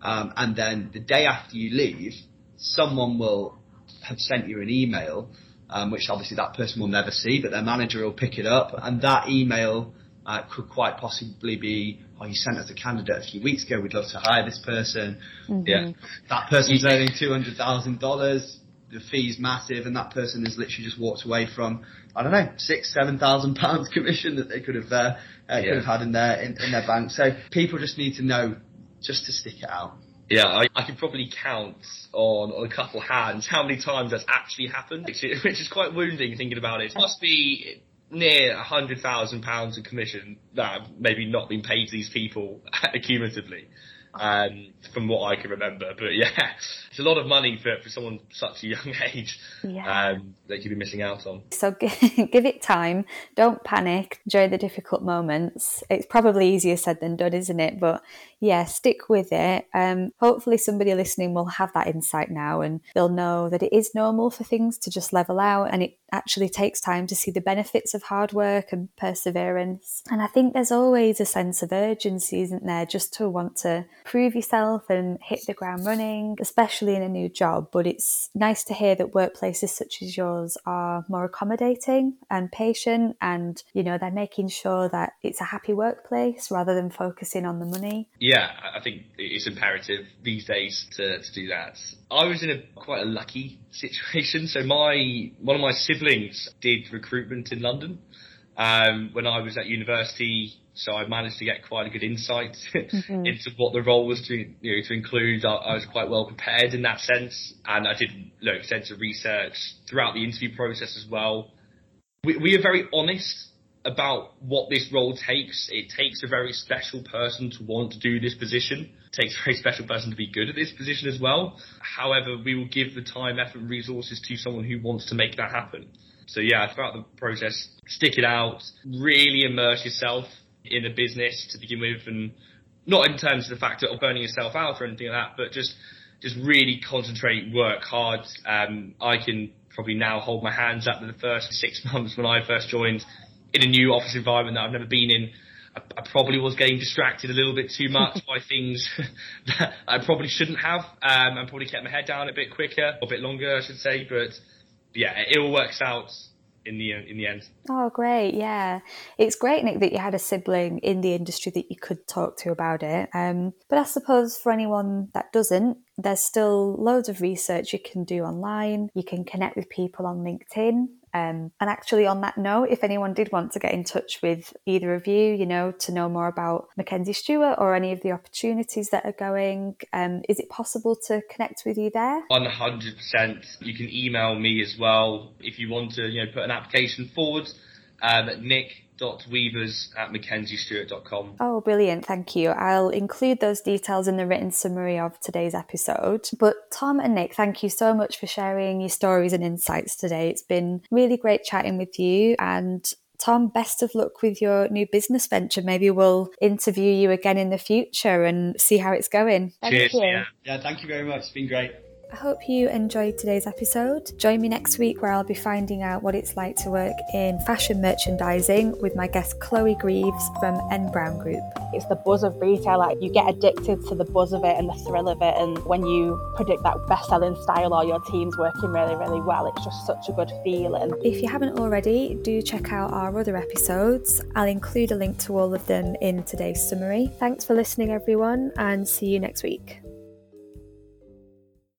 um, 0.00 0.32
and 0.38 0.56
then 0.56 0.88
the 0.94 1.00
day 1.00 1.26
after 1.26 1.54
you 1.54 1.76
leave, 1.76 2.14
someone 2.56 3.18
will 3.18 3.58
have 4.02 4.18
sent 4.18 4.48
you 4.48 4.62
an 4.62 4.70
email, 4.70 5.28
um, 5.68 5.90
which 5.90 6.08
obviously 6.08 6.36
that 6.38 6.54
person 6.54 6.80
will 6.80 6.88
never 6.88 7.10
see, 7.10 7.42
but 7.42 7.50
their 7.50 7.60
manager 7.60 8.04
will 8.04 8.14
pick 8.14 8.38
it 8.38 8.46
up, 8.46 8.72
and 8.78 9.02
that 9.02 9.28
email 9.28 9.92
uh, 10.24 10.44
could 10.50 10.70
quite 10.70 10.96
possibly 10.96 11.56
be, 11.56 12.00
oh, 12.18 12.24
you 12.24 12.34
sent 12.34 12.56
us 12.56 12.70
a 12.70 12.74
candidate 12.74 13.22
a 13.22 13.30
few 13.30 13.42
weeks 13.42 13.66
ago. 13.66 13.82
We'd 13.82 13.92
love 13.92 14.10
to 14.12 14.18
hire 14.18 14.46
this 14.46 14.58
person. 14.64 15.18
Mm-hmm. 15.46 15.66
Yeah, 15.66 15.90
that 16.30 16.48
person's 16.48 16.82
earning 16.86 17.10
two 17.18 17.28
hundred 17.28 17.58
thousand 17.58 18.00
dollars. 18.00 18.60
The 18.92 19.00
fee's 19.10 19.38
massive, 19.38 19.86
and 19.86 19.96
that 19.96 20.12
person 20.12 20.44
has 20.44 20.56
literally 20.56 20.84
just 20.84 21.00
walked 21.00 21.24
away 21.24 21.48
from 21.52 21.84
I 22.14 22.22
don't 22.22 22.32
know 22.32 22.52
six, 22.56 22.92
seven 22.92 23.18
thousand 23.18 23.56
pounds 23.56 23.88
commission 23.88 24.36
that 24.36 24.48
they 24.48 24.60
could 24.60 24.76
have 24.76 24.92
uh, 24.92 25.16
uh, 25.48 25.56
yeah. 25.56 25.62
could 25.62 25.76
have 25.76 25.84
had 25.84 26.02
in 26.02 26.12
their 26.12 26.40
in, 26.40 26.56
in 26.60 26.72
their 26.72 26.86
bank. 26.86 27.10
So 27.10 27.36
people 27.50 27.78
just 27.78 27.98
need 27.98 28.16
to 28.16 28.22
know 28.22 28.56
just 29.02 29.26
to 29.26 29.32
stick 29.32 29.62
it 29.62 29.68
out. 29.68 29.94
Yeah, 30.28 30.46
I, 30.46 30.66
I 30.74 30.84
could 30.84 30.98
probably 30.98 31.30
count 31.42 31.76
on, 32.12 32.50
on 32.50 32.66
a 32.66 32.74
couple 32.74 33.00
hands 33.00 33.46
how 33.48 33.62
many 33.62 33.80
times 33.80 34.10
that's 34.10 34.24
actually 34.26 34.66
happened, 34.66 35.04
which 35.06 35.22
is, 35.22 35.44
which 35.44 35.60
is 35.60 35.68
quite 35.68 35.94
wounding 35.94 36.36
thinking 36.36 36.58
about 36.58 36.80
it. 36.80 36.90
It 36.90 36.94
must 36.96 37.20
be 37.20 37.80
near 38.10 38.54
a 38.54 38.62
hundred 38.62 39.00
thousand 39.00 39.42
pounds 39.42 39.78
of 39.78 39.84
commission 39.84 40.38
that 40.54 40.80
have 40.80 40.90
maybe 40.98 41.26
not 41.26 41.48
been 41.48 41.62
paid 41.62 41.86
to 41.86 41.92
these 41.92 42.10
people 42.10 42.60
cumulatively 43.04 43.68
um, 44.20 44.72
from 44.92 45.08
what 45.08 45.26
I 45.26 45.36
can 45.36 45.50
remember. 45.50 45.92
But 45.96 46.14
yeah, 46.14 46.30
it's 46.90 46.98
a 46.98 47.02
lot 47.02 47.18
of 47.18 47.26
money 47.26 47.58
for, 47.62 47.76
for 47.82 47.88
someone 47.88 48.20
such 48.30 48.62
a 48.64 48.68
young 48.68 48.94
age 49.12 49.38
yeah. 49.62 50.10
um, 50.10 50.34
that 50.48 50.62
you'd 50.62 50.70
be 50.70 50.76
missing 50.76 51.02
out 51.02 51.26
on. 51.26 51.42
So 51.50 51.70
give 51.72 52.46
it 52.46 52.62
time. 52.62 53.04
Don't 53.34 53.62
panic 53.64 54.20
during 54.28 54.50
the 54.50 54.58
difficult 54.58 55.02
moments. 55.02 55.82
It's 55.90 56.06
probably 56.06 56.54
easier 56.54 56.76
said 56.76 57.00
than 57.00 57.16
done, 57.16 57.34
isn't 57.34 57.60
it? 57.60 57.80
But 57.80 58.02
yeah, 58.40 58.64
stick 58.64 59.08
with 59.08 59.32
it. 59.32 59.66
Um, 59.72 60.12
hopefully, 60.20 60.58
somebody 60.58 60.94
listening 60.94 61.34
will 61.34 61.46
have 61.46 61.72
that 61.72 61.86
insight 61.86 62.30
now 62.30 62.60
and 62.60 62.80
they'll 62.94 63.08
know 63.08 63.48
that 63.48 63.62
it 63.62 63.72
is 63.72 63.94
normal 63.94 64.30
for 64.30 64.44
things 64.44 64.78
to 64.78 64.90
just 64.90 65.12
level 65.12 65.40
out 65.40 65.72
and 65.72 65.82
it 65.82 65.98
actually 66.12 66.48
takes 66.48 66.80
time 66.80 67.06
to 67.06 67.16
see 67.16 67.30
the 67.30 67.40
benefits 67.40 67.94
of 67.94 68.04
hard 68.04 68.32
work 68.32 68.72
and 68.72 68.94
perseverance. 68.96 70.02
And 70.10 70.22
I 70.22 70.26
think 70.26 70.52
there's 70.52 70.70
always 70.70 71.20
a 71.20 71.26
sense 71.26 71.62
of 71.62 71.72
urgency, 71.72 72.42
isn't 72.42 72.64
there, 72.64 72.86
just 72.86 73.12
to 73.14 73.28
want 73.28 73.56
to 73.58 73.86
prove 74.06 74.34
yourself 74.34 74.88
and 74.88 75.18
hit 75.20 75.40
the 75.46 75.52
ground 75.52 75.84
running, 75.84 76.36
especially 76.40 76.94
in 76.94 77.02
a 77.02 77.08
new 77.08 77.28
job. 77.28 77.68
But 77.72 77.86
it's 77.86 78.30
nice 78.34 78.64
to 78.64 78.74
hear 78.74 78.94
that 78.94 79.12
workplaces 79.12 79.70
such 79.70 80.00
as 80.00 80.16
yours 80.16 80.56
are 80.64 81.04
more 81.08 81.24
accommodating 81.24 82.14
and 82.30 82.50
patient 82.50 83.16
and, 83.20 83.62
you 83.74 83.82
know, 83.82 83.98
they're 83.98 84.10
making 84.10 84.48
sure 84.48 84.88
that 84.88 85.14
it's 85.22 85.40
a 85.40 85.44
happy 85.44 85.72
workplace 85.72 86.50
rather 86.50 86.74
than 86.74 86.90
focusing 86.90 87.44
on 87.44 87.58
the 87.58 87.66
money. 87.66 88.08
Yeah, 88.20 88.48
I 88.74 88.80
think 88.80 89.02
it's 89.18 89.46
imperative 89.46 90.06
these 90.22 90.46
days 90.46 90.86
to, 90.92 91.20
to 91.20 91.32
do 91.34 91.48
that. 91.48 91.78
I 92.10 92.24
was 92.24 92.42
in 92.42 92.50
a 92.50 92.62
quite 92.76 93.02
a 93.02 93.06
lucky 93.06 93.58
situation. 93.72 94.46
So 94.46 94.62
my 94.62 95.32
one 95.40 95.56
of 95.56 95.62
my 95.62 95.72
siblings 95.72 96.48
did 96.60 96.92
recruitment 96.92 97.50
in 97.50 97.60
London 97.60 97.98
um, 98.56 99.10
when 99.12 99.26
I 99.26 99.40
was 99.40 99.58
at 99.58 99.66
university. 99.66 100.54
So 100.76 100.92
I 100.92 101.08
managed 101.08 101.38
to 101.38 101.46
get 101.46 101.66
quite 101.66 101.86
a 101.86 101.90
good 101.90 102.02
insight 102.02 102.54
mm-hmm. 102.74 103.24
into 103.24 103.50
what 103.56 103.72
the 103.72 103.82
role 103.82 104.06
was 104.06 104.20
to 104.28 104.34
you 104.34 104.76
know 104.76 104.82
to 104.86 104.94
include. 104.94 105.44
I, 105.44 105.54
I, 105.54 105.74
was 105.74 105.86
quite 105.90 106.10
well 106.10 106.26
prepared 106.26 106.74
in 106.74 106.82
that 106.82 107.00
sense, 107.00 107.54
and 107.64 107.88
I 107.88 107.94
did 107.94 108.10
you 108.12 108.52
know, 108.52 108.52
extensive 108.52 109.00
research 109.00 109.54
throughout 109.88 110.14
the 110.14 110.22
interview 110.22 110.54
process 110.54 110.96
as 111.02 111.10
well. 111.10 111.50
We, 112.24 112.36
we 112.36 112.56
are 112.56 112.62
very 112.62 112.84
honest 112.92 113.48
about 113.86 114.34
what 114.42 114.68
this 114.68 114.90
role 114.92 115.16
takes. 115.16 115.70
It 115.72 115.92
takes 115.96 116.22
a 116.22 116.26
very 116.26 116.52
special 116.52 117.02
person 117.02 117.50
to 117.52 117.64
want 117.64 117.92
to 117.92 117.98
do 117.98 118.20
this 118.20 118.34
position. 118.34 118.90
It 119.12 119.22
takes 119.22 119.34
a 119.40 119.44
very 119.46 119.56
special 119.56 119.86
person 119.86 120.10
to 120.10 120.16
be 120.16 120.30
good 120.30 120.50
at 120.50 120.56
this 120.56 120.72
position 120.72 121.08
as 121.08 121.18
well. 121.18 121.58
However, 121.80 122.36
we 122.44 122.54
will 122.54 122.68
give 122.68 122.94
the 122.94 123.02
time, 123.02 123.38
effort, 123.38 123.60
and 123.60 123.70
resources 123.70 124.20
to 124.28 124.36
someone 124.36 124.64
who 124.64 124.80
wants 124.82 125.08
to 125.08 125.14
make 125.14 125.36
that 125.36 125.52
happen. 125.52 125.88
So 126.26 126.40
yeah, 126.40 126.74
throughout 126.74 126.94
the 126.94 127.04
process, 127.16 127.68
stick 127.86 128.18
it 128.18 128.24
out, 128.24 128.60
really 128.84 129.44
immerse 129.44 129.84
yourself 129.84 130.26
in 130.70 130.84
a 130.86 130.94
business 130.94 131.48
to 131.52 131.58
begin 131.58 131.80
with 131.80 132.06
and 132.06 132.32
not 132.86 133.10
in 133.10 133.18
terms 133.18 133.50
of 133.50 133.58
the 133.58 133.60
fact 133.60 133.82
of 133.82 134.00
burning 134.00 134.22
yourself 134.22 134.54
out 134.54 134.80
or 134.80 134.86
anything 134.86 135.08
like 135.08 135.30
that, 135.30 135.36
but 135.36 135.52
just 135.52 135.74
just 136.22 136.36
really 136.42 136.80
concentrate, 136.88 137.52
work 137.52 137.82
hard. 137.82 138.20
Um, 138.46 138.94
I 139.00 139.16
can 139.22 139.52
probably 139.74 139.94
now 139.94 140.20
hold 140.20 140.42
my 140.42 140.52
hands 140.52 140.88
up 140.88 141.00
to 141.00 141.06
the 141.06 141.18
first 141.18 141.52
six 141.52 141.82
months 141.92 142.16
when 142.16 142.26
I 142.26 142.46
first 142.46 142.68
joined 142.68 143.04
in 143.52 143.62
a 143.62 143.66
new 143.66 143.92
office 143.92 144.14
environment 144.16 144.56
that 144.56 144.62
I've 144.62 144.72
never 144.72 144.86
been 144.86 145.10
in. 145.10 145.30
I, 145.74 145.80
I 145.98 146.06
probably 146.10 146.38
was 146.38 146.54
getting 146.54 146.78
distracted 146.78 147.30
a 147.30 147.34
little 147.34 147.54
bit 147.54 147.72
too 147.76 147.88
much 147.90 148.18
by 148.26 148.38
things 148.48 148.88
that 149.46 149.74
I 149.86 150.04
probably 150.04 150.28
shouldn't 150.28 150.58
have. 150.58 150.80
Um, 151.02 151.38
and 151.38 151.48
probably 151.48 151.66
kept 151.66 151.84
my 151.84 151.90
head 151.90 152.06
down 152.06 152.28
a 152.28 152.32
bit 152.32 152.54
quicker, 152.54 152.94
or 153.02 153.06
a 153.06 153.10
bit 153.10 153.20
longer, 153.20 153.56
I 153.56 153.66
should 153.66 153.76
say. 153.76 154.06
But 154.08 154.30
yeah, 154.94 155.12
it 155.16 155.38
all 155.38 155.52
works 155.52 155.80
out 155.82 156.10
in 156.66 156.78
the 156.78 156.92
in 156.92 157.16
the 157.16 157.26
end. 157.26 157.48
Oh, 157.70 157.90
great! 157.90 158.34
Yeah, 158.34 158.80
it's 159.18 159.36
great, 159.36 159.64
Nick, 159.64 159.80
that 159.80 159.92
you 159.92 159.98
had 159.98 160.14
a 160.14 160.18
sibling 160.18 160.78
in 160.78 161.00
the 161.00 161.14
industry 161.14 161.52
that 161.52 161.70
you 161.70 161.76
could 161.76 162.06
talk 162.06 162.36
to 162.38 162.50
about 162.50 162.82
it. 162.82 163.08
Um, 163.14 163.54
but 163.68 163.78
I 163.78 163.84
suppose 163.84 164.36
for 164.36 164.52
anyone 164.52 165.08
that 165.14 165.32
doesn't, 165.32 165.78
there's 165.98 166.20
still 166.20 166.74
loads 166.74 167.08
of 167.08 167.20
research 167.20 167.72
you 167.72 167.78
can 167.78 168.04
do 168.04 168.22
online. 168.22 168.90
You 168.94 169.04
can 169.04 169.24
connect 169.24 169.56
with 169.56 169.68
people 169.68 170.06
on 170.06 170.18
LinkedIn. 170.18 170.88
Um, 171.16 171.50
and 171.60 171.70
actually, 171.70 172.06
on 172.06 172.20
that 172.20 172.36
note, 172.36 172.68
if 172.70 172.84
anyone 172.84 173.14
did 173.14 173.32
want 173.32 173.52
to 173.52 173.58
get 173.58 173.72
in 173.72 173.84
touch 173.84 174.20
with 174.22 174.52
either 174.66 174.94
of 174.94 175.06
you, 175.06 175.32
you 175.32 175.46
know, 175.46 175.72
to 175.72 175.92
know 175.92 176.10
more 176.10 176.28
about 176.28 176.68
Mackenzie 176.76 177.14
Stuart 177.14 177.56
or 177.56 177.74
any 177.74 177.92
of 177.92 178.02
the 178.02 178.12
opportunities 178.12 178.90
that 178.90 179.06
are 179.06 179.12
going, 179.12 179.76
um, 179.94 180.22
is 180.28 180.38
it 180.38 180.50
possible 180.50 180.94
to 181.06 181.22
connect 181.30 181.62
with 181.64 181.78
you 181.78 181.90
there? 181.90 182.22
100%. 182.30 183.46
You 183.60 183.74
can 183.74 183.88
email 183.88 184.34
me 184.38 184.62
as 184.62 184.76
well 184.78 185.32
if 185.40 185.58
you 185.58 185.70
want 185.70 185.92
to, 185.92 186.06
you 186.06 186.22
know, 186.22 186.30
put 186.32 186.42
an 186.42 186.50
application 186.50 187.10
forward. 187.14 187.48
Um, 188.02 188.28
Nick 188.46 188.85
weavers 189.30 189.92
at 189.96 190.10
mackenziestuart.com. 190.10 191.36
Oh, 191.40 191.60
brilliant. 191.60 192.04
Thank 192.04 192.36
you. 192.36 192.50
I'll 192.50 192.88
include 192.88 193.40
those 193.40 193.60
details 193.60 194.08
in 194.08 194.16
the 194.16 194.26
written 194.26 194.50
summary 194.50 194.98
of 194.98 195.18
today's 195.20 195.54
episode. 195.54 196.28
But 196.38 196.70
Tom 196.70 197.00
and 197.00 197.14
Nick, 197.14 197.34
thank 197.34 197.62
you 197.62 197.68
so 197.68 197.94
much 197.94 198.18
for 198.18 198.26
sharing 198.26 198.80
your 198.80 198.90
stories 198.90 199.32
and 199.32 199.44
insights 199.44 199.96
today. 199.96 200.30
It's 200.30 200.42
been 200.42 200.82
really 200.90 201.16
great 201.16 201.44
chatting 201.44 201.78
with 201.78 201.98
you 201.98 202.36
and 202.38 202.90
Tom, 203.18 203.48
best 203.48 203.82
of 203.82 203.94
luck 203.94 204.22
with 204.22 204.42
your 204.42 204.68
new 204.68 204.86
business 204.90 205.26
venture. 205.26 205.62
Maybe 205.62 205.90
we'll 205.90 206.30
interview 206.40 206.92
you 206.92 207.10
again 207.10 207.38
in 207.38 207.50
the 207.50 207.58
future 207.58 208.24
and 208.24 208.60
see 208.60 208.76
how 208.76 208.92
it's 208.92 209.08
going. 209.08 209.52
Thank 209.62 209.74
Cheers. 209.74 209.94
You. 209.94 210.02
Yeah. 210.02 210.24
yeah, 210.44 210.60
thank 210.60 210.82
you 210.82 210.88
very 210.88 211.04
much. 211.04 211.20
It's 211.20 211.30
been 211.30 211.48
great. 211.48 211.72
I 212.16 212.18
hope 212.18 212.48
you 212.48 212.70
enjoyed 212.70 213.18
today's 213.18 213.46
episode. 213.46 214.18
Join 214.18 214.40
me 214.40 214.48
next 214.48 214.78
week 214.78 215.02
where 215.02 215.12
I'll 215.12 215.22
be 215.22 215.34
finding 215.34 215.82
out 215.82 216.02
what 216.02 216.14
it's 216.14 216.34
like 216.34 216.56
to 216.56 216.70
work 216.70 216.96
in 217.12 217.38
fashion 217.40 217.82
merchandising 217.82 218.80
with 218.80 218.96
my 218.96 219.06
guest 219.06 219.38
Chloe 219.38 219.74
Greaves 219.74 220.30
from 220.40 220.58
N 220.72 220.90
Brown 220.90 221.18
Group. 221.18 221.42
It's 221.74 221.84
the 221.84 221.96
buzz 221.96 222.22
of 222.22 222.34
retail, 222.40 222.78
like 222.78 222.96
you 223.02 223.12
get 223.12 223.28
addicted 223.28 223.84
to 223.88 223.94
the 223.94 224.06
buzz 224.06 224.32
of 224.32 224.44
it 224.44 224.56
and 224.56 224.66
the 224.66 224.74
thrill 224.86 225.10
of 225.10 225.20
it. 225.20 225.34
And 225.36 225.62
when 225.66 225.84
you 225.84 226.18
predict 226.36 226.62
that 226.62 226.78
best 226.88 227.06
selling 227.10 227.36
style 227.42 227.74
or 227.74 227.84
your 227.84 228.00
team's 228.10 228.34
working 228.38 228.70
really, 228.70 228.96
really 228.96 229.20
well, 229.20 229.46
it's 229.48 229.62
just 229.62 229.84
such 229.84 230.08
a 230.08 230.12
good 230.12 230.32
feeling. 230.42 230.94
If 231.04 231.20
you 231.20 231.28
haven't 231.28 231.58
already, 231.58 232.14
do 232.22 232.40
check 232.40 232.72
out 232.72 232.94
our 232.94 233.18
other 233.18 233.36
episodes. 233.36 234.22
I'll 234.34 234.48
include 234.48 234.90
a 234.90 234.96
link 234.96 235.18
to 235.24 235.36
all 235.36 235.52
of 235.52 235.66
them 235.66 235.94
in 236.00 236.22
today's 236.22 236.66
summary. 236.66 237.12
Thanks 237.18 237.44
for 237.44 237.52
listening, 237.52 237.90
everyone, 237.90 238.52
and 238.56 238.88
see 238.88 239.08
you 239.08 239.20
next 239.20 239.42
week. 239.42 239.80